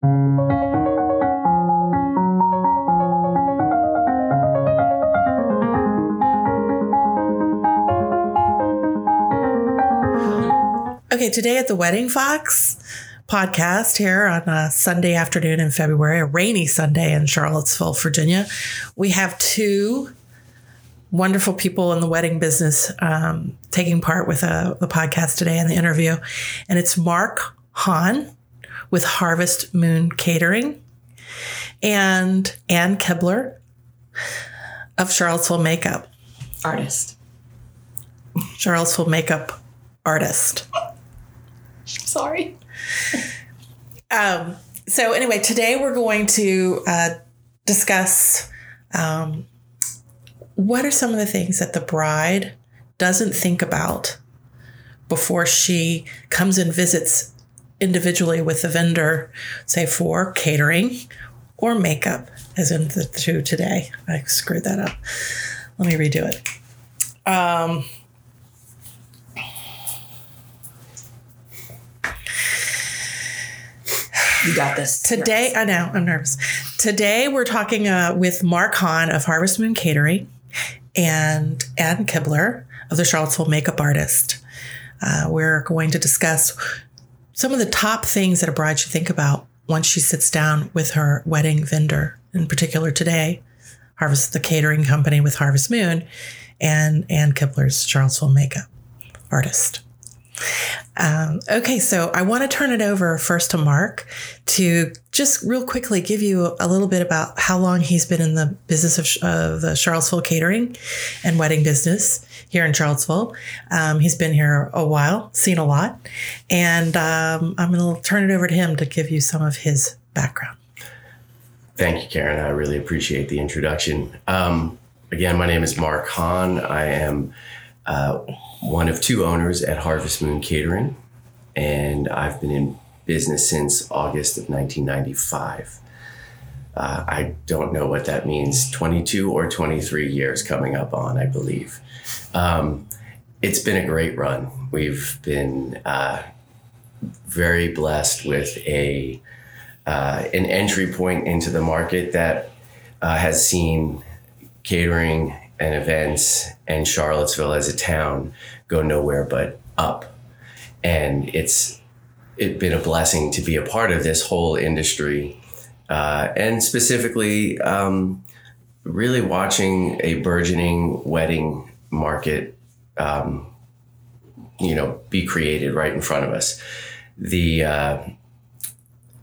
Okay, 0.00 0.10
today 11.30 11.58
at 11.58 11.66
the 11.66 11.74
Wedding 11.74 12.08
Fox 12.08 12.76
podcast 13.26 13.96
here 13.96 14.26
on 14.26 14.42
a 14.42 14.70
Sunday 14.70 15.14
afternoon 15.14 15.58
in 15.58 15.72
February, 15.72 16.20
a 16.20 16.26
rainy 16.26 16.66
Sunday 16.68 17.12
in 17.12 17.26
Charlottesville, 17.26 17.94
Virginia, 17.94 18.46
we 18.94 19.10
have 19.10 19.36
two 19.40 20.12
wonderful 21.10 21.54
people 21.54 21.92
in 21.92 21.98
the 21.98 22.08
wedding 22.08 22.38
business 22.38 22.92
um, 23.00 23.58
taking 23.72 24.00
part 24.00 24.28
with 24.28 24.44
uh, 24.44 24.74
the 24.74 24.86
podcast 24.86 25.38
today 25.38 25.58
and 25.58 25.68
the 25.68 25.74
interview. 25.74 26.18
And 26.68 26.78
it's 26.78 26.96
Mark 26.96 27.56
Hahn 27.72 28.36
with 28.90 29.04
Harvest 29.04 29.74
Moon 29.74 30.10
Catering 30.10 30.82
and 31.82 32.56
Ann 32.68 32.96
Kibler 32.96 33.58
of 34.96 35.12
Charlottesville 35.12 35.58
Makeup. 35.58 36.08
Artist. 36.64 37.16
Charlottesville 38.56 39.08
Makeup 39.08 39.52
Artist. 40.04 40.66
Sorry. 41.84 42.56
Um, 44.10 44.56
so, 44.86 45.12
anyway, 45.12 45.38
today 45.38 45.76
we're 45.80 45.94
going 45.94 46.26
to 46.28 46.82
uh, 46.86 47.10
discuss 47.66 48.50
um, 48.94 49.46
what 50.54 50.84
are 50.84 50.90
some 50.90 51.10
of 51.10 51.16
the 51.16 51.26
things 51.26 51.58
that 51.58 51.74
the 51.74 51.80
bride 51.80 52.54
doesn't 52.96 53.34
think 53.34 53.62
about 53.62 54.18
before 55.08 55.46
she 55.46 56.04
comes 56.30 56.58
and 56.58 56.72
visits 56.72 57.32
individually 57.80 58.40
with 58.42 58.62
the 58.62 58.68
vendor, 58.68 59.30
say 59.66 59.86
for 59.86 60.32
catering 60.32 60.98
or 61.56 61.74
makeup, 61.74 62.28
as 62.56 62.70
in 62.70 62.88
the 62.88 63.04
two 63.04 63.42
today. 63.42 63.90
I 64.06 64.20
screwed 64.22 64.64
that 64.64 64.78
up. 64.78 64.96
Let 65.78 65.88
me 65.88 65.94
redo 65.94 66.28
it. 66.28 67.28
Um, 67.28 67.84
You 74.46 74.54
got 74.54 74.76
this. 74.76 75.02
Today, 75.02 75.52
I 75.54 75.64
know, 75.64 75.90
I'm 75.92 76.04
nervous. 76.06 76.38
Today, 76.78 77.28
we're 77.28 77.44
talking 77.44 77.88
uh, 77.88 78.14
with 78.16 78.42
Mark 78.42 78.74
Hahn 78.76 79.10
of 79.10 79.24
Harvest 79.24 79.58
Moon 79.58 79.74
Catering 79.74 80.30
and 80.96 81.62
Ann 81.76 82.06
Kibler 82.06 82.64
of 82.90 82.96
the 82.96 83.04
Charlottesville 83.04 83.46
Makeup 83.46 83.80
Artist. 83.80 84.38
Uh, 85.02 85.26
we're 85.28 85.62
going 85.64 85.90
to 85.90 85.98
discuss 85.98 86.56
some 87.38 87.52
of 87.52 87.60
the 87.60 87.66
top 87.66 88.04
things 88.04 88.40
that 88.40 88.48
a 88.48 88.52
bride 88.52 88.80
should 88.80 88.90
think 88.90 89.08
about 89.08 89.46
once 89.68 89.86
she 89.86 90.00
sits 90.00 90.28
down 90.28 90.68
with 90.74 90.90
her 90.90 91.22
wedding 91.24 91.64
vendor, 91.64 92.18
in 92.34 92.48
particular 92.48 92.90
today, 92.90 93.40
Harvest, 93.94 94.32
the 94.32 94.40
catering 94.40 94.82
company 94.82 95.20
with 95.20 95.36
Harvest 95.36 95.70
Moon, 95.70 96.04
and 96.60 97.06
Ann 97.08 97.30
Kibler's 97.30 97.86
Charlottesville 97.86 98.30
Makeup 98.30 98.66
Artist. 99.30 99.82
Um, 100.96 101.40
okay, 101.50 101.78
so 101.78 102.10
I 102.14 102.22
want 102.22 102.42
to 102.42 102.48
turn 102.48 102.72
it 102.72 102.82
over 102.82 103.18
first 103.18 103.50
to 103.52 103.58
Mark 103.58 104.06
to 104.46 104.92
just 105.12 105.42
real 105.44 105.64
quickly 105.64 106.00
give 106.00 106.22
you 106.22 106.56
a 106.60 106.66
little 106.66 106.88
bit 106.88 107.02
about 107.02 107.38
how 107.38 107.58
long 107.58 107.80
he's 107.80 108.04
been 108.04 108.20
in 108.20 108.34
the 108.34 108.56
business 108.66 108.98
of, 108.98 109.28
of 109.28 109.60
the 109.60 109.76
Charlottesville 109.76 110.22
catering 110.22 110.76
and 111.24 111.38
wedding 111.38 111.62
business 111.62 112.26
here 112.48 112.64
in 112.64 112.72
Charlottesville. 112.72 113.34
Um, 113.70 114.00
he's 114.00 114.16
been 114.16 114.32
here 114.32 114.70
a 114.72 114.86
while, 114.86 115.30
seen 115.32 115.58
a 115.58 115.64
lot, 115.64 115.98
and 116.50 116.96
um, 116.96 117.54
I'm 117.58 117.72
going 117.72 117.96
to 117.96 118.02
turn 118.02 118.28
it 118.28 118.34
over 118.34 118.46
to 118.46 118.54
him 118.54 118.76
to 118.76 118.84
give 118.84 119.10
you 119.10 119.20
some 119.20 119.42
of 119.42 119.56
his 119.56 119.96
background. 120.14 120.56
Thank 121.76 122.02
you, 122.02 122.08
Karen. 122.08 122.44
I 122.44 122.48
really 122.48 122.76
appreciate 122.76 123.28
the 123.28 123.38
introduction. 123.38 124.16
Um, 124.26 124.78
again, 125.12 125.38
my 125.38 125.46
name 125.46 125.62
is 125.62 125.76
Mark 125.76 126.08
Hahn. 126.08 126.58
I 126.58 126.86
am 126.86 127.32
uh, 127.86 128.20
one 128.60 128.88
of 128.88 129.00
two 129.00 129.24
owners 129.24 129.62
at 129.62 129.78
Harvest 129.78 130.22
Moon 130.22 130.40
Catering, 130.40 130.96
and 131.54 132.08
I've 132.08 132.40
been 132.40 132.50
in 132.50 132.78
business 133.06 133.48
since 133.48 133.90
August 133.90 134.36
of 134.36 134.48
1995. 134.48 135.78
Uh, 136.76 137.04
I 137.08 137.34
don't 137.46 137.72
know 137.72 137.86
what 137.86 138.04
that 138.04 138.26
means 138.26 138.70
22 138.70 139.32
or 139.32 139.48
23 139.48 140.12
years 140.12 140.42
coming 140.42 140.76
up 140.76 140.94
on, 140.94 141.18
I 141.18 141.26
believe. 141.26 141.80
Um, 142.34 142.86
it's 143.42 143.58
been 143.58 143.82
a 143.82 143.86
great 143.86 144.16
run. 144.16 144.68
We've 144.70 145.18
been 145.22 145.80
uh, 145.84 146.22
very 147.26 147.72
blessed 147.72 148.24
with 148.24 148.56
a 148.58 149.20
uh, 149.86 150.24
an 150.34 150.44
entry 150.44 150.92
point 150.92 151.26
into 151.26 151.48
the 151.48 151.62
market 151.62 152.12
that 152.12 152.50
uh, 153.00 153.16
has 153.16 153.48
seen 153.48 154.04
catering 154.62 155.34
and 155.60 155.74
events 155.74 156.48
and 156.66 156.86
Charlottesville 156.86 157.52
as 157.52 157.68
a 157.68 157.76
town 157.76 158.32
go 158.68 158.82
nowhere 158.82 159.24
but 159.24 159.60
up. 159.76 160.14
And 160.82 161.34
it's 161.34 161.80
it 162.36 162.58
been 162.58 162.72
a 162.72 162.78
blessing 162.78 163.32
to 163.32 163.42
be 163.42 163.56
a 163.56 163.62
part 163.62 163.90
of 163.90 164.04
this 164.04 164.22
whole 164.22 164.54
industry, 164.54 165.40
uh, 165.88 166.28
and 166.36 166.62
specifically, 166.62 167.60
um, 167.60 168.24
really 168.84 169.20
watching 169.20 170.00
a 170.04 170.20
burgeoning 170.20 171.02
wedding 171.04 171.70
market, 171.90 172.56
um, 172.96 173.46
you 174.60 174.74
know, 174.74 175.00
be 175.10 175.26
created 175.26 175.74
right 175.74 175.92
in 175.92 176.00
front 176.00 176.24
of 176.24 176.32
us. 176.32 176.62
The 177.16 177.64
uh, 177.64 178.08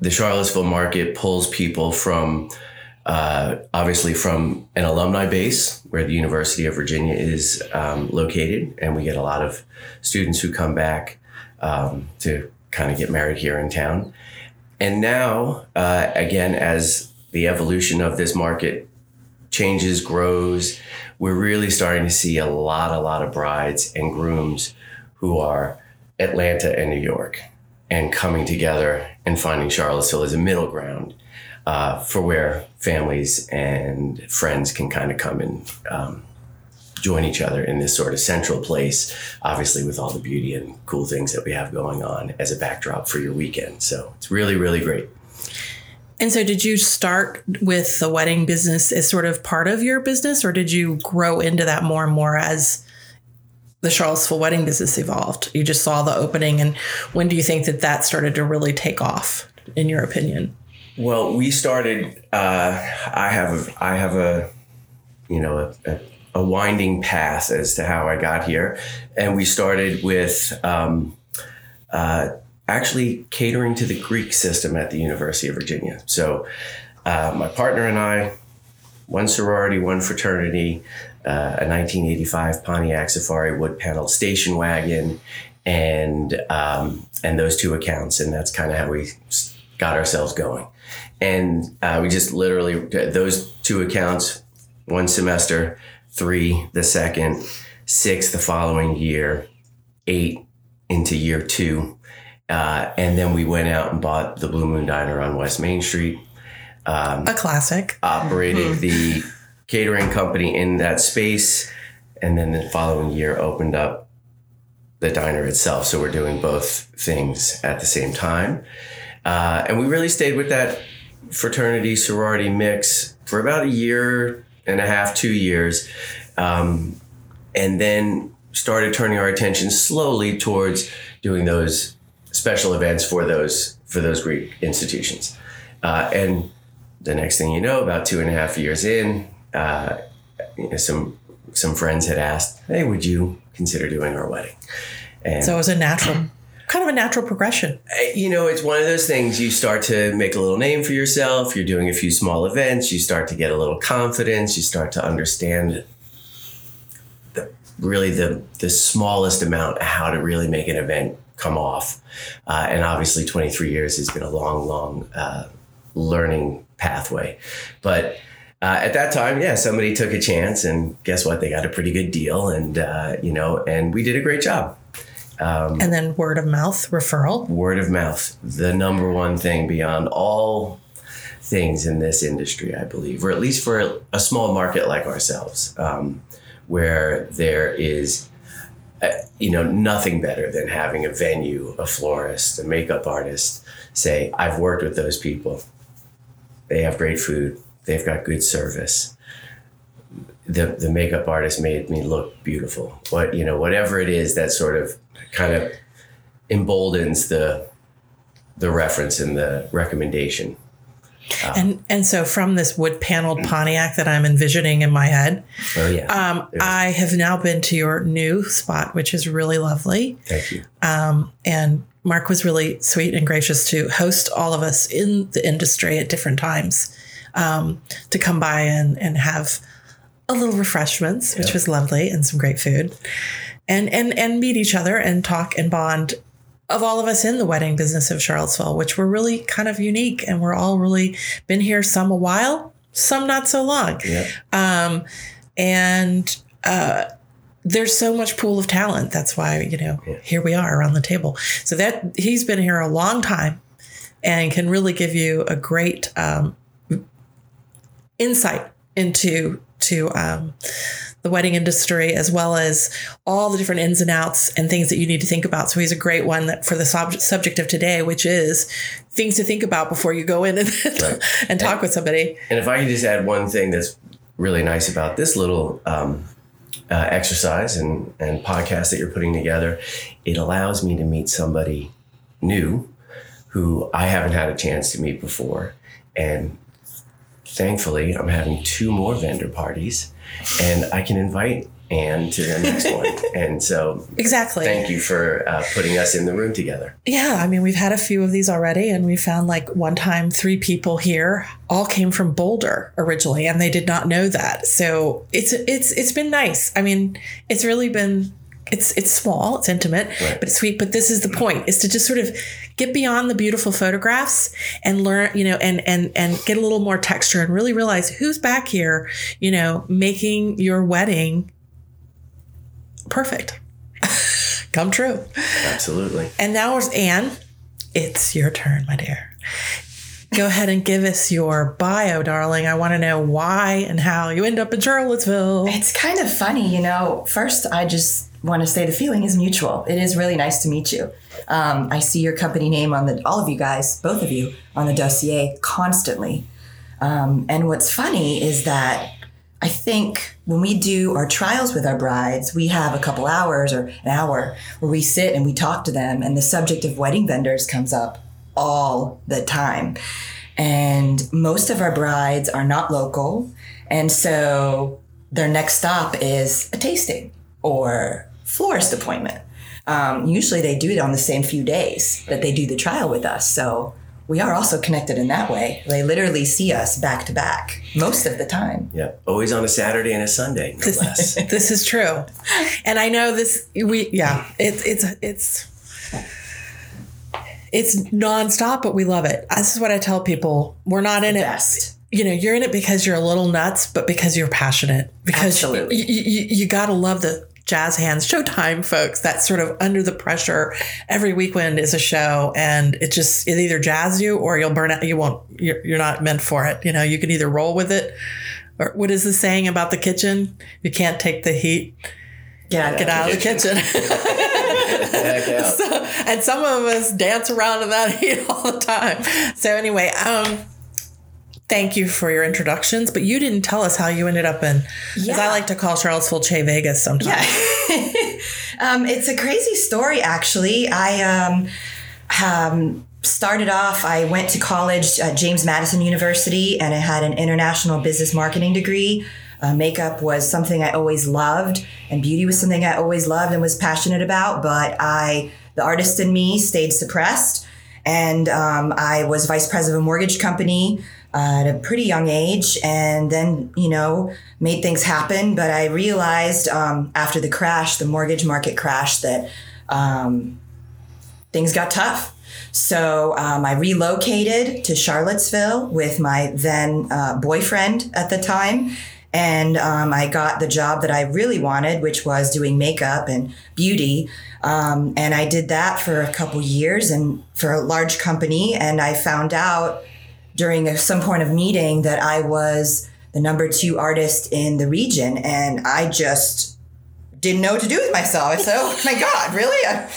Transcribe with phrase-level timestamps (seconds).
[0.01, 2.49] the Charlottesville market pulls people from
[3.05, 8.95] uh, obviously from an alumni base where the University of Virginia is um, located, and
[8.95, 9.63] we get a lot of
[10.01, 11.19] students who come back
[11.59, 14.11] um, to kind of get married here in town.
[14.79, 18.89] And now, uh, again, as the evolution of this market
[19.51, 20.79] changes, grows,
[21.19, 24.73] we're really starting to see a lot, a lot of brides and grooms
[25.15, 25.79] who are
[26.19, 27.41] Atlanta and New York
[27.89, 31.13] and coming together and finding Charlottesville as a middle ground
[31.65, 36.23] uh, for where families and friends can kind of come and um,
[37.01, 40.83] join each other in this sort of central place, obviously with all the beauty and
[40.85, 43.81] cool things that we have going on as a backdrop for your weekend.
[43.81, 45.09] So it's really, really great.
[46.19, 49.99] And so, did you start with the wedding business as sort of part of your
[49.99, 52.87] business, or did you grow into that more and more as
[53.81, 55.51] the Charlottesville wedding business evolved?
[55.53, 56.77] You just saw the opening, and
[57.11, 60.55] when do you think that that started to really take off, in your opinion?
[60.97, 62.23] Well, we started.
[62.31, 62.71] Uh,
[63.13, 64.49] I have I have a
[65.27, 65.99] you know a, a,
[66.35, 68.79] a, winding path as to how I got here,
[69.17, 71.17] and we started with um,
[71.91, 72.29] uh,
[72.69, 76.01] actually catering to the Greek system at the University of Virginia.
[76.05, 76.47] So
[77.05, 78.31] uh, my partner and I,
[79.07, 80.81] one sorority, one fraternity,
[81.25, 85.19] uh, a 1985 Pontiac Safari wood paneled station wagon,
[85.65, 89.09] and um, and those two accounts, and that's kind of how we
[89.77, 90.65] got ourselves going.
[91.21, 94.43] And uh, we just literally, those two accounts,
[94.85, 95.79] one semester,
[96.09, 97.43] three the second,
[97.85, 99.47] six the following year,
[100.07, 100.39] eight
[100.89, 101.97] into year two.
[102.47, 105.81] Uh, and then we went out and bought the Blue Moon Diner on West Main
[105.81, 106.19] Street.
[106.85, 107.97] Um, a classic.
[108.03, 108.81] Operated mm-hmm.
[108.81, 109.23] the
[109.67, 111.71] catering company in that space.
[112.21, 114.09] And then the following year opened up
[114.99, 115.85] the diner itself.
[115.85, 118.63] So we're doing both things at the same time.
[119.25, 120.79] Uh, and we really stayed with that
[121.31, 125.87] fraternity sorority mix for about a year and a half, two years.
[126.37, 126.99] Um,
[127.55, 130.89] and then started turning our attention slowly towards
[131.21, 131.95] doing those
[132.31, 135.37] special events for those for those Greek institutions.
[135.83, 136.51] Uh, and
[137.01, 139.97] the next thing you know, about two and a half years in, uh,
[140.57, 141.17] you know, some
[141.53, 144.55] some friends had asked, "Hey, would you consider doing our wedding?"
[145.23, 146.25] And So it was a natural,
[146.67, 147.79] kind of a natural progression.
[148.15, 150.93] you know, it's one of those things you start to make a little name for
[150.93, 151.55] yourself.
[151.55, 152.91] You're doing a few small events.
[152.91, 154.57] You start to get a little confidence.
[154.57, 155.83] You start to understand
[157.33, 162.01] the really the the smallest amount how to really make an event come off.
[162.47, 165.49] Uh, and obviously, 23 years has been a long, long uh,
[165.93, 167.37] learning pathway.
[167.81, 168.17] But
[168.61, 171.41] uh, at that time, yeah, somebody took a chance, and guess what?
[171.41, 174.41] They got a pretty good deal, and uh, you know, and we did a great
[174.41, 174.77] job.
[175.81, 177.47] And then word of mouth referral.
[177.49, 180.79] word of mouth, the number one thing beyond all
[181.41, 185.05] things in this industry, I believe, or at least for a, a small market like
[185.05, 186.23] ourselves, um,
[186.67, 188.27] where there is,
[189.01, 189.09] uh,
[189.39, 194.59] you know, nothing better than having a venue, a florist, a makeup artist say, I've
[194.59, 195.61] worked with those people.
[196.67, 197.61] They have great food.
[197.85, 199.14] They've got good service.
[200.47, 203.01] The, the makeup artist made me look beautiful.
[203.09, 204.97] What, you know, whatever it is that sort of
[205.31, 205.71] kind of
[206.49, 207.67] emboldens the
[208.57, 210.55] the reference and the recommendation.
[211.55, 215.43] And and so from this wood paneled Pontiac that I'm envisioning in my head,
[215.75, 220.17] Oh yeah, um, I have now been to your new spot, which is really lovely.
[220.25, 220.63] thank you.
[220.83, 225.97] And Mark was really sweet and gracious to host all of us in the industry
[225.97, 226.95] at different times
[227.33, 227.81] um,
[228.11, 229.59] to come by and, and have
[230.27, 232.95] a little refreshments, which was lovely, and some great food,
[233.67, 236.15] and and and meet each other and talk and bond
[236.69, 239.79] of all of us in the wedding business of Charlottesville, which we're really kind of
[239.79, 241.15] unique, and we're all really
[241.47, 244.27] been here some a while, some not so long Yeah,
[245.57, 247.05] and uh,
[247.63, 249.11] there's so much pool of talent.
[249.11, 251.35] That's why you know here we are around the table.
[251.63, 253.61] So that he's been here a long time
[254.23, 256.55] and can really give you a great um,
[258.17, 260.53] insight into to um,
[261.25, 264.97] the wedding industry as well as all the different ins and outs and things that
[264.97, 265.71] you need to think about.
[265.71, 268.71] So he's a great one that for the sub- subject of today, which is
[269.09, 270.69] things to think about before you go in and,
[271.49, 272.37] and talk with somebody.
[272.51, 273.97] and if I could just add one thing that's
[274.37, 276.25] really nice about this little um,
[276.91, 279.79] uh, exercise and and podcast that you're putting together,
[280.25, 281.91] it allows me to meet somebody
[282.39, 282.87] new
[283.47, 285.73] who I haven't had a chance to meet before,
[286.15, 286.57] and
[287.55, 290.13] thankfully I'm having two more vendor parties,
[290.61, 293.05] and I can invite Anne to the next one,
[293.35, 294.65] and so Exactly.
[294.65, 296.95] thank you for uh, putting us in the room together.
[297.05, 299.95] Yeah, I mean, we've had a few of these already, and we found like one
[299.95, 304.65] time three people here all came from Boulder originally, and they did not know that.
[304.65, 306.71] So it's it's it's been nice.
[306.75, 307.19] I mean,
[307.49, 308.33] it's really been
[308.71, 310.39] it's it's small, it's intimate, Right.
[310.39, 310.79] but it's sweet.
[310.79, 312.35] But this is the point: is to just sort of
[312.77, 314.53] get beyond the beautiful photographs
[314.83, 318.09] and learn, you know, and and and get a little more texture and really realize
[318.09, 321.51] who's back here, you know, making your wedding
[323.09, 323.59] perfect,
[324.71, 325.23] come true.
[325.65, 326.29] Absolutely.
[326.39, 327.31] And now it's Anne.
[327.93, 329.37] It's your turn, my dear.
[330.35, 332.67] Go ahead and give us your bio, darling.
[332.67, 335.65] I want to know why and how you end up in Charlottesville.
[335.69, 337.23] It's kind of funny, you know.
[337.25, 339.85] First, I just want to say the feeling is mutual.
[339.87, 341.09] It is really nice to meet you.
[341.47, 344.53] Um, I see your company name on the, all of you guys, both of you,
[344.75, 346.45] on the dossier constantly.
[346.99, 349.13] Um, and what's funny is that
[349.61, 353.71] I think when we do our trials with our brides, we have a couple hours
[353.71, 356.97] or an hour where we sit and we talk to them, and the subject of
[356.97, 358.21] wedding vendors comes up
[358.55, 359.97] all the time.
[360.57, 363.53] And most of our brides are not local.
[363.87, 364.99] And so
[365.31, 367.31] their next stop is a tasting
[367.61, 369.41] or florist appointment.
[369.87, 373.09] Um, usually they do it on the same few days that they do the trial
[373.09, 373.49] with us.
[373.49, 373.93] So
[374.27, 375.83] we are also connected in that way.
[375.87, 378.89] They literally see us back to back most of the time.
[378.93, 379.11] Yeah.
[379.27, 381.35] Always on a Saturday and a Sunday, no less.
[381.49, 382.25] this is true.
[382.85, 385.67] And I know this we yeah, it, it's it's
[387.71, 389.45] it's nonstop, but we love it.
[389.49, 390.77] This is what I tell people.
[390.85, 391.97] We're not in it Best.
[392.11, 395.13] you know you're in it because you're a little nuts but because you're passionate.
[395.23, 395.97] Because Absolutely.
[395.97, 398.27] you, you, you got to love the jazz hands.
[398.27, 400.73] Showtime folks that sort of under the pressure.
[401.09, 404.91] Every weekend is a show and it just it either jazz you or you'll burn
[404.91, 405.03] out.
[405.03, 406.85] You won't you're, you're not meant for it.
[406.85, 408.15] You know you can either roll with it.
[408.77, 410.57] Or what is the saying about the kitchen?
[410.83, 411.95] You can't take the heat.
[412.69, 413.77] Get out of get out of the kitchen
[415.77, 415.94] so
[416.25, 419.23] and some of us dance around in that heat all the time.
[419.55, 420.59] So anyway, um,
[421.67, 424.83] thank you for your introductions, but you didn't tell us how you ended up in,
[425.15, 427.47] as I like to call Charlottesville Che Vegas sometimes.
[428.79, 430.87] um, it's a crazy story, actually.
[430.87, 431.67] I um,
[432.43, 437.33] um, started off, I went to college at James Madison University and I had an
[437.33, 439.25] international business marketing degree.
[439.61, 443.61] Uh, makeup was something I always loved, and beauty was something I always loved and
[443.61, 444.61] was passionate about.
[444.61, 447.65] But I, the artist in me, stayed suppressed,
[448.05, 451.03] and um, I was vice president of a mortgage company
[451.33, 455.55] uh, at a pretty young age, and then you know made things happen.
[455.55, 459.49] But I realized um, after the crash, the mortgage market crash, that
[459.89, 460.59] um,
[461.51, 462.33] things got tough.
[462.71, 468.91] So um, I relocated to Charlottesville with my then uh, boyfriend at the time.
[469.35, 473.53] And um, I got the job that I really wanted, which was doing makeup and
[473.75, 474.29] beauty.
[474.63, 478.75] Um, and I did that for a couple years and for a large company.
[478.75, 480.03] And I found out
[480.55, 484.87] during a, some point of meeting that I was the number two artist in the
[484.87, 485.37] region.
[485.39, 486.77] And I just
[487.41, 488.57] didn't know what to do with myself.
[488.61, 489.85] Said, oh my God, really?
[489.85, 490.09] I,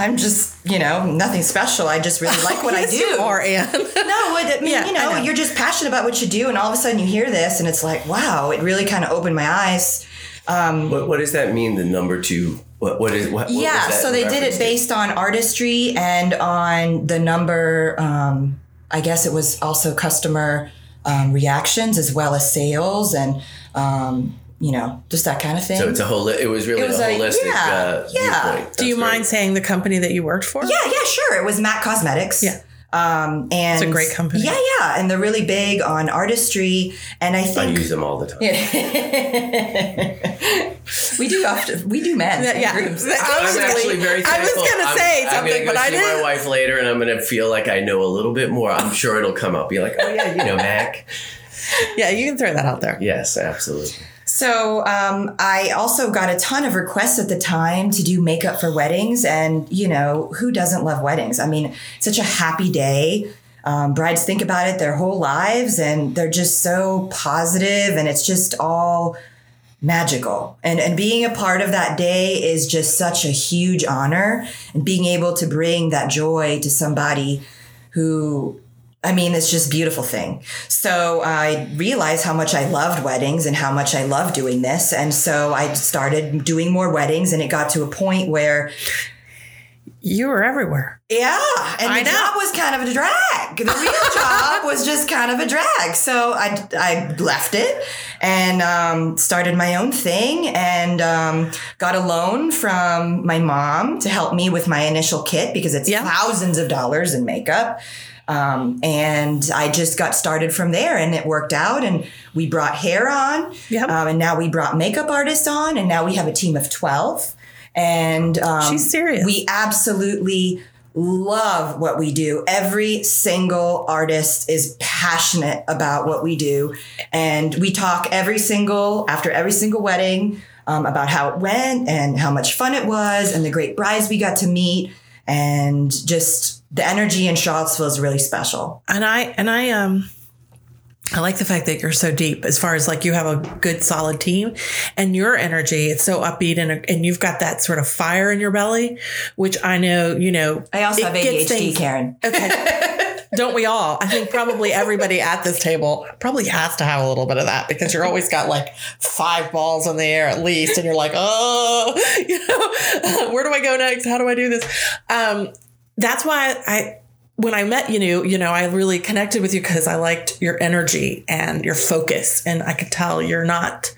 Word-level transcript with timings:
I'm 0.00 0.16
just, 0.16 0.56
you 0.64 0.78
know, 0.78 1.10
nothing 1.10 1.42
special. 1.42 1.86
I 1.88 1.98
just 2.00 2.20
really 2.20 2.42
like 2.42 2.62
what 2.62 2.74
I 2.82 2.86
do. 2.86 2.96
you 2.96 3.18
are, 3.18 3.40
Anne. 3.40 3.68
No, 4.10 4.32
what, 4.32 4.46
I 4.46 4.60
mean, 4.60 4.72
Yeah, 4.72 4.86
you 4.86 4.92
know, 4.92 5.12
know, 5.12 5.22
you're 5.22 5.34
just 5.34 5.54
passionate 5.54 5.90
about 5.90 6.04
what 6.04 6.20
you 6.20 6.26
do, 6.26 6.48
and 6.48 6.58
all 6.58 6.68
of 6.68 6.74
a 6.74 6.76
sudden 6.76 6.98
you 6.98 7.06
hear 7.06 7.30
this, 7.30 7.60
and 7.60 7.68
it's 7.68 7.84
like, 7.84 8.04
wow, 8.06 8.50
it 8.50 8.60
really 8.60 8.84
kind 8.84 9.04
of 9.04 9.10
opened 9.12 9.36
my 9.36 9.48
eyes. 9.48 10.06
What, 10.46 11.06
what 11.08 11.18
does 11.18 11.32
that 11.32 11.54
mean? 11.54 11.76
The 11.76 11.84
number 11.84 12.20
two. 12.20 12.58
What 12.80 12.98
what 12.98 13.12
is 13.12 13.28
what? 13.28 13.48
what 13.48 13.50
yeah, 13.50 13.86
was 13.86 13.94
that 13.94 14.02
so 14.02 14.10
they 14.10 14.22
did 14.22 14.32
reference 14.32 14.54
it 14.56 14.58
to? 14.58 14.64
based 14.64 14.90
on 14.90 15.10
artistry 15.10 15.94
and 15.96 16.32
on 16.34 17.06
the 17.06 17.18
number. 17.18 17.94
Um, 17.98 18.58
I 18.90 19.00
guess 19.00 19.26
it 19.26 19.32
was 19.32 19.60
also 19.62 19.94
customer 19.94 20.72
um, 21.04 21.32
reactions 21.32 21.98
as 21.98 22.12
well 22.12 22.34
as 22.34 22.50
sales, 22.50 23.14
and 23.14 23.42
um, 23.74 24.34
you 24.60 24.72
know, 24.72 25.02
just 25.08 25.24
that 25.24 25.40
kind 25.40 25.56
of 25.58 25.66
thing. 25.66 25.78
So 25.78 25.88
it's 25.88 26.00
a 26.00 26.04
whole. 26.04 26.28
It 26.28 26.46
was 26.46 26.66
really 26.68 26.82
It 26.82 26.88
was 26.88 27.00
a 27.00 27.16
a- 27.16 27.18
holistic 27.18 27.46
yeah, 27.46 28.04
uh, 28.04 28.08
yeah. 28.12 28.66
Do 28.76 28.86
you 28.86 28.94
That's 28.96 29.00
mind 29.00 29.16
great. 29.22 29.26
saying 29.26 29.54
the 29.54 29.60
company 29.62 29.98
that 29.98 30.12
you 30.12 30.22
worked 30.22 30.44
for? 30.44 30.62
Yeah, 30.64 30.76
yeah, 30.84 31.04
sure. 31.06 31.40
It 31.40 31.44
was 31.44 31.58
Mac 31.60 31.82
Cosmetics. 31.82 32.42
Yeah. 32.42 32.60
Um, 32.92 33.48
and 33.52 33.80
It's 33.80 33.88
a 33.88 33.92
great 33.92 34.10
company. 34.10 34.42
Yeah, 34.44 34.58
yeah. 34.78 34.98
And 34.98 35.08
they're 35.08 35.16
really 35.18 35.44
big 35.46 35.80
on 35.80 36.08
artistry. 36.10 36.92
And 37.20 37.36
I 37.36 37.42
I 37.54 37.66
use 37.66 37.88
them 37.88 38.02
all 38.02 38.18
the 38.18 38.26
time. 38.26 38.40
we 41.18 41.28
do 41.28 41.44
often, 41.46 41.88
we 41.88 42.02
do 42.02 42.16
men. 42.16 42.42
Yeah, 42.42 42.58
yeah. 42.58 42.72
groups. 42.72 43.04
I 43.06 43.10
I'm 43.38 43.44
was 43.44 43.56
actually 43.56 43.94
really- 43.94 44.02
very 44.02 44.24
I 44.24 44.40
was 44.40 44.52
gonna 44.54 44.84
I'm- 44.84 44.98
say 44.98 45.24
I'm 45.24 45.30
something, 45.34 45.52
gonna 45.52 45.64
go 45.64 45.72
but 45.72 45.76
I 45.76 45.86
see 45.86 45.92
didn't. 45.96 46.16
my 46.16 46.22
wife 46.22 46.46
later, 46.46 46.78
and 46.78 46.88
I'm 46.88 46.98
gonna 46.98 47.22
feel 47.22 47.48
like 47.48 47.68
I 47.68 47.80
know 47.80 48.02
a 48.02 48.10
little 48.10 48.32
bit 48.34 48.50
more. 48.50 48.72
I'm 48.72 48.92
sure 48.92 49.18
it'll 49.18 49.32
come 49.32 49.54
up. 49.54 49.68
Be 49.68 49.78
like, 49.78 49.94
oh 50.00 50.08
yeah, 50.12 50.32
you 50.32 50.44
know, 50.44 50.56
Mac. 50.56 51.06
Yeah, 51.96 52.10
you 52.10 52.26
can 52.26 52.36
throw 52.36 52.52
that 52.52 52.66
out 52.66 52.80
there. 52.80 52.98
Yes, 53.00 53.36
absolutely. 53.36 53.92
So 54.30 54.86
um, 54.86 55.34
I 55.40 55.70
also 55.70 56.12
got 56.12 56.30
a 56.30 56.38
ton 56.38 56.64
of 56.64 56.76
requests 56.76 57.18
at 57.18 57.28
the 57.28 57.36
time 57.36 57.90
to 57.90 58.02
do 58.04 58.22
makeup 58.22 58.60
for 58.60 58.72
weddings, 58.72 59.24
and 59.24 59.70
you 59.72 59.88
know 59.88 60.32
who 60.38 60.52
doesn't 60.52 60.84
love 60.84 61.02
weddings? 61.02 61.40
I 61.40 61.48
mean, 61.48 61.74
such 61.98 62.16
a 62.16 62.22
happy 62.22 62.70
day. 62.70 63.32
Um, 63.64 63.92
brides 63.92 64.24
think 64.24 64.40
about 64.40 64.68
it 64.68 64.78
their 64.78 64.94
whole 64.94 65.18
lives, 65.18 65.80
and 65.80 66.14
they're 66.14 66.30
just 66.30 66.62
so 66.62 67.08
positive, 67.10 67.96
and 67.96 68.06
it's 68.06 68.24
just 68.24 68.54
all 68.60 69.16
magical. 69.82 70.56
And 70.62 70.78
and 70.78 70.96
being 70.96 71.24
a 71.24 71.34
part 71.34 71.60
of 71.60 71.72
that 71.72 71.98
day 71.98 72.34
is 72.34 72.68
just 72.68 72.96
such 72.96 73.24
a 73.24 73.30
huge 73.30 73.84
honor, 73.84 74.46
and 74.72 74.84
being 74.84 75.06
able 75.06 75.34
to 75.34 75.46
bring 75.46 75.90
that 75.90 76.08
joy 76.08 76.60
to 76.60 76.70
somebody 76.70 77.42
who 77.90 78.60
I 79.02 79.12
mean, 79.12 79.32
it's 79.34 79.50
just 79.50 79.70
beautiful 79.70 80.02
thing. 80.02 80.42
So 80.68 81.22
I 81.24 81.68
realized 81.76 82.22
how 82.24 82.34
much 82.34 82.54
I 82.54 82.68
loved 82.68 83.02
weddings 83.02 83.46
and 83.46 83.56
how 83.56 83.72
much 83.72 83.94
I 83.94 84.04
loved 84.04 84.34
doing 84.34 84.60
this. 84.62 84.92
And 84.92 85.14
so 85.14 85.54
I 85.54 85.72
started 85.72 86.44
doing 86.44 86.70
more 86.70 86.92
weddings 86.92 87.32
and 87.32 87.40
it 87.40 87.48
got 87.50 87.70
to 87.70 87.82
a 87.82 87.86
point 87.88 88.28
where, 88.28 88.70
You 90.02 90.28
were 90.28 90.44
everywhere. 90.44 91.00
yeah, 91.10 91.38
and 91.80 91.90
I 91.92 92.00
the 92.02 92.10
know. 92.10 92.16
job 92.16 92.34
was 92.36 92.52
kind 92.52 92.74
of 92.80 92.88
a 92.88 92.92
drag. 92.92 93.56
The 93.56 93.64
real 93.64 94.14
job 94.14 94.64
was 94.64 94.84
just 94.84 95.08
kind 95.08 95.30
of 95.30 95.40
a 95.40 95.46
drag. 95.48 95.94
So 95.94 96.32
I, 96.34 96.66
I 96.78 97.14
left 97.18 97.54
it 97.54 97.82
and 98.22 98.60
um, 98.62 99.16
started 99.16 99.56
my 99.56 99.76
own 99.76 99.92
thing 99.92 100.48
and 100.48 101.00
um, 101.00 101.50
got 101.78 101.94
a 101.94 102.00
loan 102.00 102.50
from 102.52 103.24
my 103.26 103.38
mom 103.38 103.98
to 104.00 104.08
help 104.10 104.34
me 104.34 104.50
with 104.50 104.68
my 104.68 104.82
initial 104.82 105.22
kit 105.22 105.52
because 105.54 105.74
it's 105.74 105.88
Yeah. 105.88 106.04
thousands 106.04 106.58
of 106.58 106.68
dollars 106.68 107.12
in 107.14 107.24
makeup. 107.24 107.80
Um, 108.30 108.78
and 108.84 109.50
I 109.52 109.72
just 109.72 109.98
got 109.98 110.14
started 110.14 110.52
from 110.52 110.70
there 110.70 110.96
and 110.96 111.14
it 111.14 111.26
worked 111.26 111.52
out. 111.52 111.82
And 111.82 112.06
we 112.32 112.48
brought 112.48 112.76
hair 112.76 113.08
on. 113.08 113.52
Yep. 113.68 113.88
Um, 113.88 114.08
and 114.08 114.18
now 114.18 114.38
we 114.38 114.48
brought 114.48 114.76
makeup 114.76 115.10
artists 115.10 115.48
on. 115.48 115.76
And 115.76 115.88
now 115.88 116.04
we 116.04 116.14
have 116.14 116.28
a 116.28 116.32
team 116.32 116.56
of 116.56 116.70
12. 116.70 117.34
And 117.74 118.38
um, 118.38 118.70
She's 118.70 118.88
serious. 118.88 119.26
We 119.26 119.46
absolutely 119.48 120.62
love 120.94 121.80
what 121.80 121.98
we 121.98 122.12
do. 122.12 122.44
Every 122.46 123.02
single 123.02 123.84
artist 123.88 124.48
is 124.48 124.76
passionate 124.78 125.64
about 125.66 126.06
what 126.06 126.22
we 126.22 126.36
do. 126.36 126.76
And 127.12 127.52
we 127.56 127.72
talk 127.72 128.08
every 128.12 128.38
single, 128.38 129.06
after 129.08 129.30
every 129.30 129.52
single 129.52 129.82
wedding, 129.82 130.40
um, 130.68 130.86
about 130.86 131.08
how 131.08 131.30
it 131.30 131.38
went 131.38 131.88
and 131.88 132.16
how 132.16 132.30
much 132.30 132.54
fun 132.54 132.74
it 132.74 132.86
was 132.86 133.34
and 133.34 133.44
the 133.44 133.50
great 133.50 133.76
brides 133.76 134.08
we 134.08 134.18
got 134.18 134.36
to 134.38 134.46
meet. 134.46 134.92
And 135.26 135.90
just 136.06 136.62
the 136.74 136.86
energy 136.86 137.28
in 137.28 137.36
Charlottesville 137.36 137.86
is 137.86 138.00
really 138.00 138.18
special. 138.18 138.82
And 138.88 139.04
I 139.04 139.22
and 139.36 139.48
I 139.50 139.70
um 139.70 140.08
I 141.12 141.18
like 141.20 141.38
the 141.38 141.44
fact 141.44 141.66
that 141.66 141.82
you're 141.82 141.90
so 141.90 142.14
deep 142.14 142.44
as 142.44 142.56
far 142.58 142.76
as 142.76 142.86
like 142.86 143.04
you 143.04 143.12
have 143.12 143.26
a 143.26 143.58
good 143.58 143.82
solid 143.82 144.20
team 144.20 144.54
and 144.96 145.16
your 145.16 145.36
energy 145.36 145.86
it's 145.86 146.04
so 146.04 146.20
upbeat 146.20 146.56
and 146.58 146.88
and 146.88 147.04
you've 147.04 147.18
got 147.18 147.40
that 147.40 147.62
sort 147.62 147.80
of 147.80 147.88
fire 147.88 148.30
in 148.30 148.38
your 148.38 148.52
belly 148.52 148.98
which 149.34 149.56
I 149.64 149.78
know, 149.78 150.14
you 150.16 150.30
know, 150.30 150.64
I 150.72 150.84
also 150.84 151.02
have 151.02 151.14
ADHD, 151.14 151.48
things- 151.48 151.78
Karen. 151.78 152.16
Okay. 152.24 152.76
Don't 153.34 153.54
we 153.54 153.64
all? 153.64 153.98
I 154.00 154.06
think 154.06 154.30
probably 154.30 154.72
everybody 154.72 155.20
at 155.20 155.44
this 155.44 155.58
table 155.60 156.06
probably 156.18 156.48
has 156.48 156.76
to 156.76 156.84
have 156.84 157.04
a 157.04 157.08
little 157.08 157.26
bit 157.26 157.38
of 157.38 157.46
that 157.46 157.68
because 157.68 157.94
you're 157.94 158.04
always 158.04 158.28
got 158.28 158.48
like 158.48 158.74
five 158.98 159.52
balls 159.52 159.86
in 159.86 159.96
the 159.96 160.04
air 160.04 160.26
at 160.26 160.42
least, 160.42 160.76
and 160.78 160.84
you're 160.84 160.94
like, 160.94 161.12
oh, 161.14 161.94
you 162.28 162.46
know, 162.46 163.30
where 163.32 163.44
do 163.44 163.52
I 163.52 163.60
go 163.60 163.76
next? 163.76 164.04
How 164.04 164.18
do 164.18 164.28
I 164.28 164.34
do 164.34 164.48
this? 164.48 164.98
Um, 165.08 165.52
that's 165.96 166.24
why 166.24 166.56
I, 166.66 166.98
when 167.36 167.54
I 167.54 167.64
met 167.64 167.90
you, 167.90 168.24
you 168.24 168.36
know, 168.36 168.50
I 168.50 168.66
really 168.66 168.98
connected 168.98 169.42
with 169.42 169.54
you 169.54 169.60
because 169.60 169.86
I 169.86 169.96
liked 169.96 170.40
your 170.42 170.62
energy 170.62 171.24
and 171.28 171.64
your 171.64 171.74
focus, 171.74 172.44
and 172.46 172.62
I 172.62 172.74
could 172.74 172.90
tell 172.90 173.22
you're 173.22 173.44
not, 173.44 173.94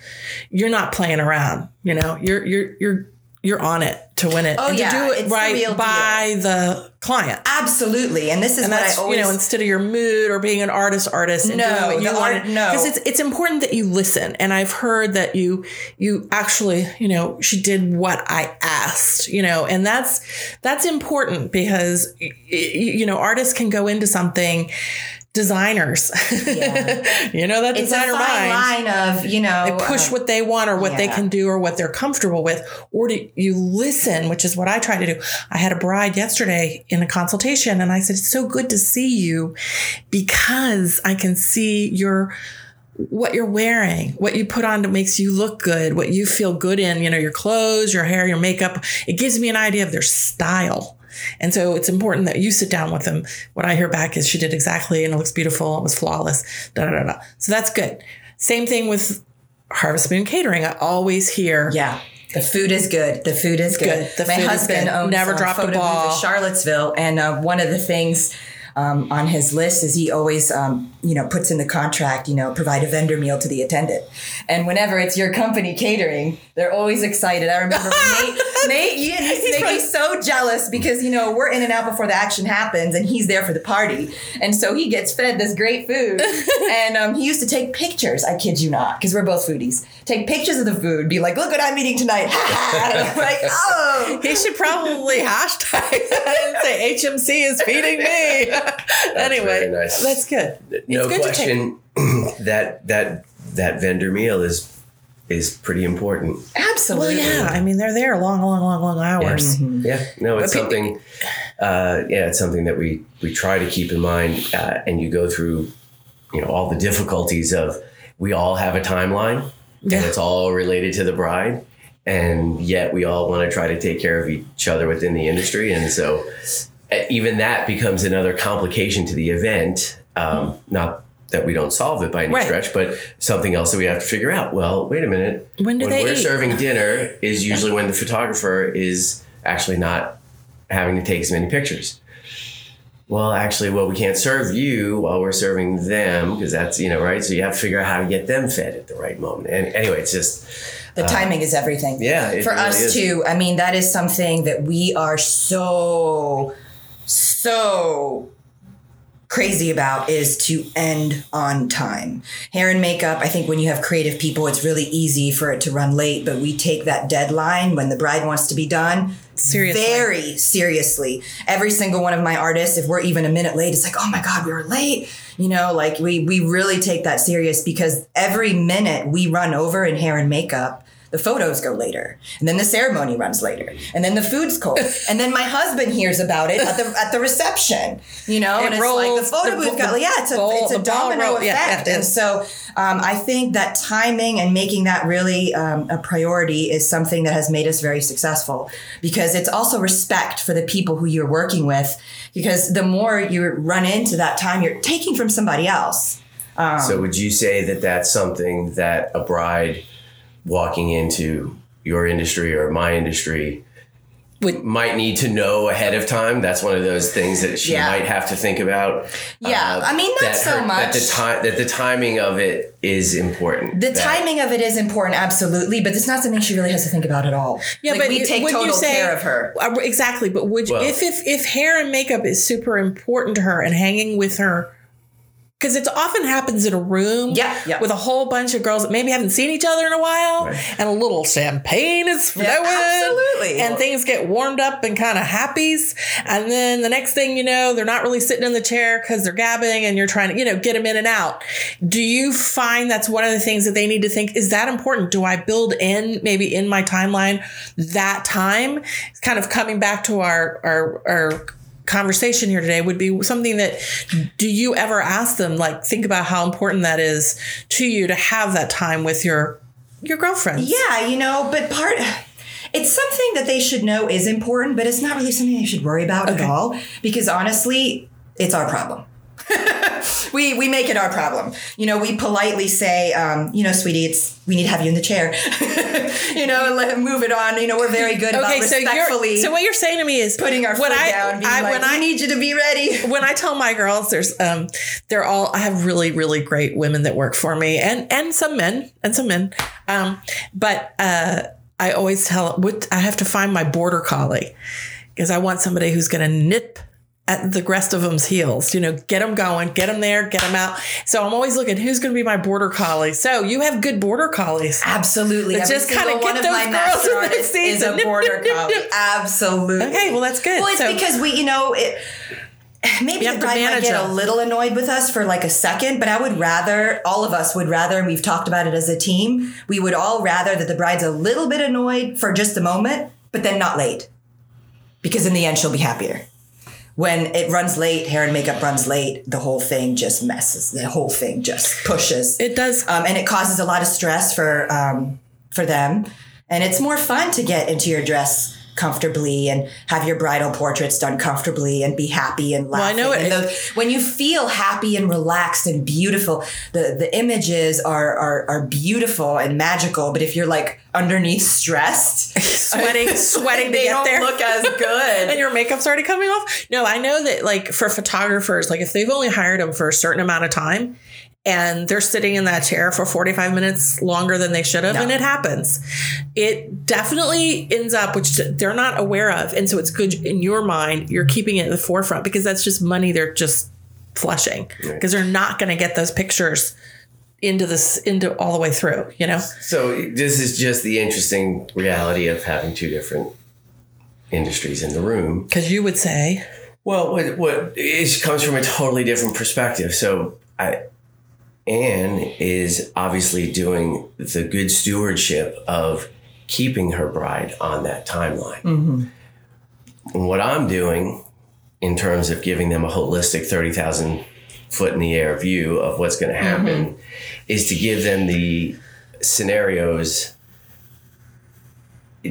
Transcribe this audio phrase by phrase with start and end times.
[0.50, 1.68] you're not playing around.
[1.82, 3.11] You know, you're you're you're
[3.42, 5.52] you're on it to win it Oh, and yeah, to do it's it the right
[5.54, 7.40] real by the client.
[7.44, 8.30] Absolutely.
[8.30, 10.38] And this is And what that's I always you know instead of your mood or
[10.38, 12.70] being an artist artist and No, doing what you the want art- no.
[12.70, 15.64] because it's it's important that you listen and I've heard that you
[15.98, 20.20] you actually you know she did what I asked you know and that's
[20.60, 24.70] that's important because you know artists can go into something
[25.32, 26.10] designers.
[26.46, 27.30] Yeah.
[27.32, 30.12] you know that it's a designer fine mind line of, you know, they push um,
[30.12, 32.86] what they want or what they can do or what they're comfortable with.
[32.92, 35.20] Or do you listen which is what i try to do.
[35.50, 38.78] I had a bride yesterday in a consultation and i said it's so good to
[38.78, 39.54] see you
[40.10, 42.34] because i can see your
[42.94, 46.52] what you're wearing what you put on that makes you look good what you feel
[46.54, 48.84] good in you know your clothes your hair your makeup.
[49.06, 50.98] It gives me an idea of their style
[51.40, 53.24] And so it's important that you sit down with them.
[53.54, 55.78] What I hear back is she did exactly and it looks beautiful.
[55.78, 56.70] It was flawless.
[56.74, 57.20] Da, da, da, da.
[57.38, 58.02] So that's good.
[58.36, 59.24] Same thing with
[59.70, 60.64] Harvest Moon Catering.
[60.64, 62.00] I always hear Yeah.
[62.34, 63.24] The food is good.
[63.24, 64.10] The food is good.
[64.16, 64.26] good.
[64.26, 64.94] My husband good.
[64.94, 68.34] owns Never dropped a photo booth in Charlottesville, and uh, one of the things
[68.74, 72.34] um, on his list is he always, um, you know, puts in the contract, you
[72.34, 74.02] know, provide a vendor meal to the attendant.
[74.48, 77.48] And whenever it's your company catering, they're always excited.
[77.48, 81.32] I remember when Nate, Nate Ian used to make me so jealous because you know
[81.32, 84.54] we're in and out before the action happens, and he's there for the party, and
[84.54, 86.20] so he gets fed this great food.
[86.70, 88.24] and um, he used to take pictures.
[88.24, 89.86] I kid you not, because we're both foodies.
[90.04, 94.20] Take pictures of the food, be like, "Look what I'm eating tonight!" I'm like, "Oh."
[94.22, 98.50] He should probably hashtag that and say HMC is feeding me.
[99.16, 100.02] anyway, very nice.
[100.02, 100.58] that's good.
[100.88, 101.78] no good to take- question
[102.40, 104.71] that that that vendor meal is
[105.28, 106.36] is pretty important.
[106.36, 107.16] Well, Absolutely.
[107.18, 107.48] yeah.
[107.50, 109.60] I mean, they're there long, long, long, long hours.
[109.60, 111.00] Yeah, no, it's But pe- something.
[111.60, 115.08] Uh, yeah, it's something that we we try to keep in mind, uh, and you
[115.10, 115.70] go through,
[116.34, 117.76] you know, all the difficulties of.
[118.18, 119.50] We all have a timeline,
[119.82, 119.98] Yeah.
[119.98, 121.64] and it's all related to the bride,
[122.06, 125.26] and yet we all want to try to take care of each other within the
[125.28, 126.24] industry, and so
[126.92, 129.98] uh, even that becomes another complication to the event.
[130.14, 132.44] Um, not that we don't solve it by any Right.
[132.44, 134.54] stretch, but something else that we have to figure out.
[134.54, 135.48] Well, wait a minute.
[135.58, 136.16] When do they we're eat?
[136.22, 140.18] serving dinner is usually when the photographer is actually not
[140.70, 141.98] having to take as many pictures.
[143.08, 147.02] Well, actually, well, we can't serve you while we're serving them because that's you know
[147.02, 147.22] right.
[147.22, 149.48] So you have to figure out how to get them fed at the right moment.
[149.52, 150.46] And anyway, it's just
[150.94, 152.00] The uh, timing is everything.
[152.02, 152.94] yeah, it For really us is.
[152.94, 156.54] too, I mean, that is something that we are so,
[157.04, 158.30] so
[159.32, 162.22] crazy about is to end on time.
[162.52, 165.62] Hair and makeup, I think when you have creative people, it's really easy for it
[165.62, 169.14] to run late, but we take that deadline when the bride wants to be done
[169.34, 169.80] Seriously.
[169.80, 171.22] very seriously.
[171.46, 174.10] Every single one of my artists, if we're even a minute late, it's like, oh
[174.10, 175.08] my God, we were late.
[175.38, 179.82] You know, like we we really take that serious because every minute we run over
[179.82, 182.18] in hair and makeup, the photos go later.
[182.40, 183.72] And then the ceremony runs later.
[183.94, 184.78] And then the food's cold.
[185.08, 188.00] and then my husband hears about it at the at the reception.
[188.26, 190.36] You know, It and it's like the photo the booth bo- got yeah, it's a
[190.36, 191.46] bowl- it's a domino roll- effect.
[191.46, 192.40] yeah, yeah, and so
[192.76, 197.34] um, I think that timing and making that really um, a priority is something that
[197.34, 198.70] has made us very successful
[199.02, 202.00] because it's also respect for the people who you're working with.
[202.34, 206.20] Because the more you run into that time, you're taking from somebody else.
[206.86, 209.84] So would you say that that's something that a bride
[210.44, 213.64] walking into your industry or my industry
[214.40, 216.40] Would- might need to know ahead of time?
[216.40, 217.86] That's one of those things that she Yeah.
[217.88, 219.06] might have to think about.
[219.40, 221.08] Yeah, Uh, I mean, not that so That the much.
[221.10, 223.80] time that the timing of it is important.
[223.80, 226.82] The That- timing of it is important, absolutely, but it's not something she really has
[226.82, 227.60] to think about at all.
[227.82, 229.54] Yeah, Like, but we you- take would you total say- care of her.
[229.60, 233.36] Uh, exactly, but would you, Well- if if if hair and makeup is super important
[233.36, 234.70] to her and hanging with her
[235.62, 237.80] because it often happens in a room Yeah, yeah.
[237.80, 240.46] with a whole bunch of girls that maybe haven't seen each other in a while
[240.46, 240.74] Right.
[240.80, 243.60] and a little champagne is flowing absolutely.
[243.60, 245.94] and things get warmed up and kind of happies
[246.26, 249.22] and then the next thing you know they're not really sitting in the chair because
[249.22, 251.44] they're gabbing and you're trying to you know get them in and out
[251.86, 254.68] do you find that's one of the things that they need to think is that
[254.68, 257.40] important do i build in maybe in my timeline
[257.76, 258.82] that time
[259.20, 261.46] kind of coming back to our our our
[261.86, 263.80] conversation here today would be something that
[264.38, 268.14] do you ever ask them like think about how important that is to you to
[268.14, 269.60] have that time with your
[270.00, 271.96] your girlfriend Yeah, you know, but part
[272.72, 275.84] it's something that they should know is important, but it's not really something they should
[275.84, 279.04] worry about at all because honestly, it's our problem.
[280.32, 281.54] we we make it our problem.
[281.76, 284.88] You know, we politely say, um, you know, sweetie, it's we need to have you
[284.88, 285.32] in the chair.
[286.34, 287.60] you know, and let move it on.
[287.60, 290.04] You know, we're very good about okay so respectfully you're so what you're saying to
[290.04, 292.40] me is putting our foot I, down, being I like, when I need you to
[292.40, 292.98] be ready.
[293.08, 294.68] when I tell my girls, there's um,
[295.08, 298.56] they're all I have really really great women that work for me, and and some
[298.56, 299.54] men and some men,
[299.88, 300.20] um,
[300.54, 301.44] but uh,
[301.78, 304.54] I always tell what I have to find my border collie
[305.14, 306.78] because I want somebody who's going to nip
[307.28, 308.74] at the rest of them's heels.
[308.74, 310.78] You know, get them going, get them there, get them out.
[311.06, 313.12] So I'm always looking who's going to be my border collie.
[313.12, 314.82] So you have good border collies.
[314.84, 315.54] Absolutely.
[315.56, 318.74] Just kinda get of those my girls in their artists seats is a border collie.
[318.92, 319.86] Absolutely.
[319.86, 320.60] Okay, well that's good.
[320.60, 321.98] Well, it's So- because we, you know, it.
[323.00, 326.08] Maybe the bride might get a little annoyed with us for like a second, but
[326.08, 328.98] I would rather, all of us would rather, and we've talked about it as a
[328.98, 332.60] team, we would all rather that the bride's a little bit annoyed for just a
[332.60, 334.08] moment, but then not late.
[335.00, 336.26] Because in the end, she'll be happier.
[336.94, 340.72] When it runs late, hair and makeup runs late, the whole thing just messes.
[340.72, 342.86] The whole thing just pushes it does.
[342.86, 345.18] um, and it causes a lot of stress for um,
[345.50, 346.06] for them.
[346.50, 350.98] And it's more fun to get into your dress comfortably and have your bridal portraits
[350.98, 352.96] done comfortably and be happy and I laughing.
[352.96, 357.80] know it- And those- when you feel happy and relaxed and beautiful, the, the images
[357.80, 360.12] are, are are beautiful and magical.
[360.12, 362.38] But if you're like underneath stressed,
[362.70, 364.20] sweating, sweating they get don't there.
[364.20, 365.28] look as good.
[365.30, 366.66] and your makeup's already coming off.
[366.70, 369.92] No, I know that like for photographers, like if they've only hired them for a
[369.92, 370.96] certain amount of time
[371.44, 375.10] and they're sitting in that chair for 45 minutes longer than they should have, and
[375.10, 375.80] it happens,
[376.36, 379.52] it definitely ends up, which they're not aware of.
[379.52, 382.62] And so it's good in your mind, you're keeping it in the forefront because that's
[382.62, 383.70] just money they're just
[384.14, 386.76] flushing because they're not going to get those pictures
[387.40, 391.68] into this into all the way through you know So this is just the interesting
[391.74, 393.32] reality of having two different
[394.30, 395.44] industries in the room.
[395.44, 396.46] because you would say
[396.84, 399.94] Well, what, what it comes from a totally different perspective.
[399.94, 400.82] So I,
[401.66, 406.08] Anne is obviously doing the good stewardship of
[406.48, 408.62] keeping her bride on that timeline.
[408.62, 409.04] Mm-hmm.
[410.14, 411.24] And what I'm doing
[411.80, 414.24] in terms of giving them a holistic 30,000
[414.68, 416.66] foot in the air view of what's going to mm-hmm.
[416.66, 416.98] happen
[417.46, 418.76] is to give them the
[419.20, 420.34] scenarios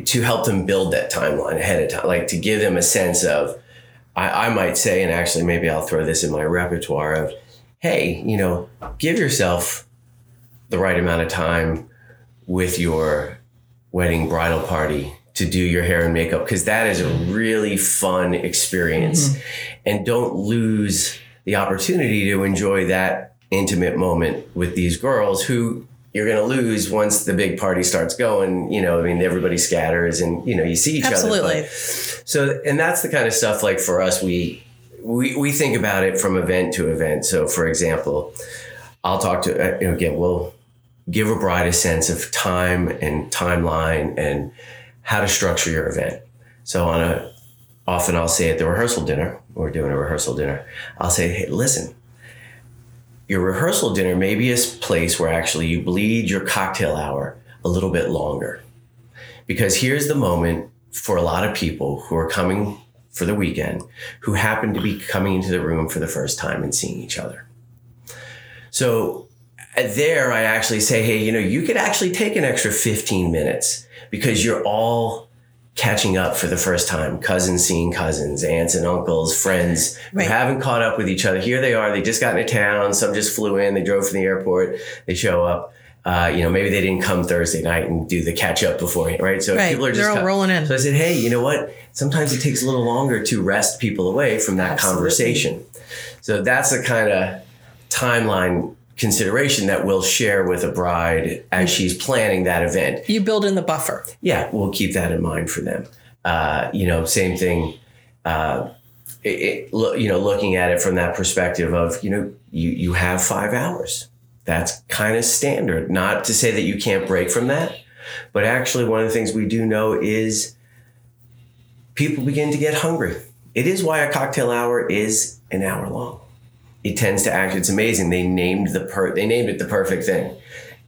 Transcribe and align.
to 0.06 0.22
help 0.22 0.46
them 0.46 0.66
build 0.66 0.94
that 0.94 1.12
timeline 1.12 1.58
ahead 1.58 1.84
of 1.84 1.90
time, 1.90 2.08
like 2.08 2.28
to 2.28 2.38
give 2.38 2.62
them 2.62 2.78
a 2.78 2.82
sense 2.82 3.24
of, 3.24 3.62
I, 4.16 4.48
I 4.48 4.54
might 4.54 4.78
say, 4.78 5.04
and 5.04 5.12
actually 5.12 5.46
maybe 5.46 5.70
I'll 5.70 5.82
throw 5.82 6.06
this 6.06 6.24
in 6.24 6.32
my 6.32 6.44
repertoire 6.44 7.14
of, 7.14 7.34
hey, 7.82 8.24
you 8.26 8.38
know, 8.38 8.70
give 8.98 9.20
yourself 9.20 9.88
the 10.70 10.78
right 10.78 10.98
amount 10.98 11.22
of 11.22 11.28
time 11.28 11.90
with 12.48 12.80
your 12.80 13.40
wedding 13.92 14.30
bridal 14.30 14.62
party 14.62 15.14
to 15.34 15.50
do 15.50 15.60
your 15.60 15.84
hair 15.84 16.06
and 16.06 16.14
makeup 16.14 16.44
because 16.46 16.66
that 16.66 16.88
is 16.88 17.02
a 17.02 17.08
really 17.32 17.76
fun 17.76 18.34
experience. 18.34 19.30
Mm-hmm. 19.30 19.40
And 19.88 20.06
don't 20.06 20.36
lose 20.36 21.20
the 21.46 21.56
opportunity 21.56 22.26
to 22.32 22.44
enjoy 22.44 22.88
that 22.88 23.36
intimate 23.50 23.98
moment 23.98 24.56
with 24.56 24.76
these 24.76 24.98
girls 24.98 25.44
who 25.44 25.88
you're 26.14 26.28
going 26.28 26.38
to 26.38 26.62
lose 26.62 26.90
once 26.90 27.26
the 27.26 27.34
big 27.34 27.58
party 27.58 27.84
starts 27.84 28.16
going. 28.16 28.72
You 28.72 28.82
know 28.82 29.00
i 29.00 29.04
mean 29.04 29.22
everybody 29.22 29.58
scatters 29.58 30.22
and 30.22 30.48
you 30.48 30.56
know 30.56 30.64
you 30.64 30.76
see 30.76 30.98
each 30.98 31.06
other 31.06 31.16
absolutely. 31.16 31.66
So, 32.26 32.62
and 32.66 32.80
that's 32.80 33.02
the 33.02 33.10
kind 33.10 33.28
of 33.28 33.34
stuff 33.34 33.64
like 33.64 33.80
for 33.80 34.02
us, 34.02 34.22
we, 34.22 34.64
we, 35.02 35.36
we 35.36 35.52
think 35.52 35.78
about 35.78 36.04
it 36.04 36.20
from 36.20 36.38
event 36.38 36.74
to 36.76 36.90
event. 36.90 37.26
So, 37.26 37.48
for 37.48 37.68
example, 37.68 38.34
I'll 39.04 39.20
talk 39.20 39.44
to, 39.44 39.54
uh, 39.54 39.94
again, 39.94 40.18
we'll 40.18 40.54
give 41.10 41.30
a 41.30 41.36
bride 41.36 41.68
a 41.68 41.74
sense 41.74 42.10
of 42.10 42.32
time 42.32 42.88
and 42.88 43.32
timeline 43.32 44.18
and 44.18 44.52
how 45.02 45.22
to 45.22 45.28
structure 45.28 45.72
your 45.72 45.88
event. 45.88 46.22
So, 46.64 46.88
on 46.88 47.02
a, 47.02 47.34
often 47.88 48.16
I'll 48.16 48.28
say 48.28 48.50
at 48.50 48.58
the 48.58 48.68
rehearsal 48.68 49.06
dinner, 49.06 49.40
we're 49.54 49.72
doing 49.72 49.92
a 49.92 49.98
rehearsal 49.98 50.36
dinner, 50.36 50.66
I'll 51.00 51.10
say, 51.10 51.30
hey, 51.30 51.48
listen, 51.48 51.96
your 53.28 53.42
rehearsal 53.42 53.94
dinner 53.94 54.16
may 54.16 54.36
be 54.36 54.52
a 54.52 54.58
place 54.58 55.20
where 55.20 55.32
actually 55.32 55.68
you 55.68 55.82
bleed 55.82 56.30
your 56.30 56.46
cocktail 56.46 56.96
hour 56.96 57.38
a 57.64 57.70
little 57.70 57.92
bit 57.92 58.10
longer. 58.10 58.62
Because 59.48 59.78
here's 59.78 60.08
the 60.08 60.16
moment 60.16 60.70
for 60.92 61.16
a 61.18 61.22
lot 61.22 61.48
of 61.48 61.56
people 61.56 62.02
who 62.02 62.16
are 62.16 62.30
coming 62.30 62.78
for 63.12 63.26
the 63.26 63.36
weekend 63.36 63.84
who 64.22 64.34
happen 64.34 64.74
to 64.74 64.82
be 64.82 65.00
coming 65.00 65.36
into 65.36 65.50
the 65.52 65.60
room 65.62 65.90
for 65.90 66.00
the 66.00 66.08
first 66.08 66.40
time 66.40 66.64
and 66.64 66.74
seeing 66.74 67.00
each 67.00 67.18
other. 67.20 67.46
So 68.70 69.28
there, 69.76 70.32
I 70.32 70.44
actually 70.44 70.80
say, 70.80 71.04
hey, 71.04 71.18
you 71.24 71.32
know, 71.32 71.40
you 71.40 71.64
could 71.64 71.78
actually 71.78 72.12
take 72.12 72.36
an 72.36 72.44
extra 72.44 72.72
15 72.72 73.32
minutes 73.32 73.86
because 74.10 74.44
you're 74.44 74.64
all 74.64 75.30
catching 75.76 76.18
up 76.18 76.36
for 76.36 76.48
the 76.48 76.58
first 76.58 76.88
time. 76.88 77.18
Cousins 77.20 77.66
seeing 77.66 77.92
cousins 77.94 78.44
aunts 78.44 78.76
and 78.76 78.86
uncles 78.86 79.40
friends 79.42 79.98
Right. 80.12 80.26
who 80.28 80.32
haven't 80.32 80.62
caught 80.62 80.82
up 80.82 80.98
with 80.98 81.08
each 81.10 81.26
other. 81.26 81.40
Here 81.40 81.62
they 81.62 81.74
are. 81.74 81.92
They 81.92 82.02
just 82.02 82.20
got 82.20 82.38
into 82.38 82.52
town. 82.54 82.94
Some 82.94 83.14
just 83.14 83.34
flew 83.36 83.58
in. 83.58 83.74
They 83.74 83.84
drove 83.84 84.08
from 84.10 84.18
the 84.20 84.26
airport. 84.26 84.78
They 85.06 85.16
show 85.16 85.46
up 85.46 85.74
uh, 86.06 86.32
you 86.34 86.42
know 86.44 86.50
maybe 86.50 86.70
they 86.70 86.82
didn't 86.82 87.02
come 87.04 87.24
thursday 87.24 87.62
night 87.62 87.88
and 87.88 88.10
do 88.10 88.24
the 88.24 88.34
catch 88.34 88.64
up 88.64 88.80
beforehand 88.80 89.22
right 89.22 89.42
so 89.44 89.56
Right. 89.56 89.72
people 89.72 89.86
are 89.86 89.92
just 89.92 90.02
They're 90.02 90.20
all 90.20 90.26
rolling 90.26 90.50
in. 90.50 90.66
so 90.66 90.74
i 90.74 90.78
said 90.78 90.94
hey 90.96 91.18
you 91.18 91.30
know 91.30 91.42
what 91.44 91.74
sometimes 91.94 92.34
it 92.34 92.42
takes 92.42 92.64
a 92.64 92.66
little 92.66 92.84
longer 92.86 93.24
to 93.24 93.42
wrest 93.42 93.80
people 93.80 94.10
away 94.10 94.40
from 94.40 94.58
that 94.58 94.72
Absolutely. 94.72 94.96
conversation 94.98 95.66
so 96.22 96.42
that's 96.42 96.72
the 96.76 96.82
kind 96.84 97.10
of 97.12 97.42
timeline 97.90 98.76
consideration 98.98 99.68
that 99.68 99.86
we'll 99.86 100.02
share 100.02 100.46
with 100.48 100.64
a 100.64 100.72
bride 100.72 101.44
as 101.52 101.70
she's 101.70 101.96
planning 101.98 102.44
that 102.44 102.64
event 102.64 103.08
you 103.10 103.20
build 103.22 103.46
in 103.46 103.56
the 103.56 103.62
buffer 103.62 104.06
yeah, 104.22 104.50
we'll 104.52 104.72
keep 104.72 104.94
that 104.94 105.12
in 105.12 105.22
mind 105.22 105.50
for 105.50 105.62
them. 105.62 105.86
Uh, 106.24 106.70
you 106.72 106.86
know, 106.86 107.04
same 107.06 107.36
thing. 107.36 107.74
Uh, 108.24 108.70
it, 109.24 109.70
it, 109.74 110.00
you 110.00 110.08
know, 110.08 110.20
looking 110.20 110.56
at 110.56 110.70
it 110.72 110.80
from 110.80 110.94
that 110.96 111.16
perspective 111.16 111.74
of, 111.74 112.04
you 112.04 112.12
know, 112.12 112.32
you 112.52 112.70
you 112.70 112.94
have 112.94 113.24
five 113.24 113.54
hours. 113.54 114.08
That's 114.46 114.82
kind 114.88 115.16
of 115.18 115.26
standard. 115.26 115.90
Not 115.92 116.24
to 116.26 116.34
say 116.34 116.52
that 116.52 116.62
you 116.62 116.80
can't 116.80 117.08
break 117.08 117.30
from 117.30 117.48
that, 117.48 117.80
but 118.34 118.44
actually, 118.44 118.86
one 118.86 119.02
of 119.02 119.08
the 119.08 119.14
things 119.14 119.34
we 119.34 119.48
do 119.48 119.66
know 119.66 119.94
is 119.94 120.56
people 121.96 122.26
begin 122.26 122.52
to 122.52 122.58
get 122.58 122.76
hungry. 122.76 123.16
It 123.54 123.68
is 123.68 123.84
why 123.84 124.00
a 124.00 124.12
cocktail 124.12 124.50
hour 124.52 124.86
is 124.88 125.40
an 125.52 125.62
hour 125.62 125.90
long. 125.90 126.22
It 126.84 126.98
tends 126.98 127.24
to 127.24 127.32
act. 127.32 127.56
It's 127.56 127.70
amazing. 127.70 128.10
They 128.10 128.26
named 128.26 128.70
the 128.70 128.82
per. 128.82 129.14
They 129.14 129.28
named 129.28 129.50
it 129.50 129.60
the 129.60 129.66
perfect 129.66 130.04
thing 130.06 130.36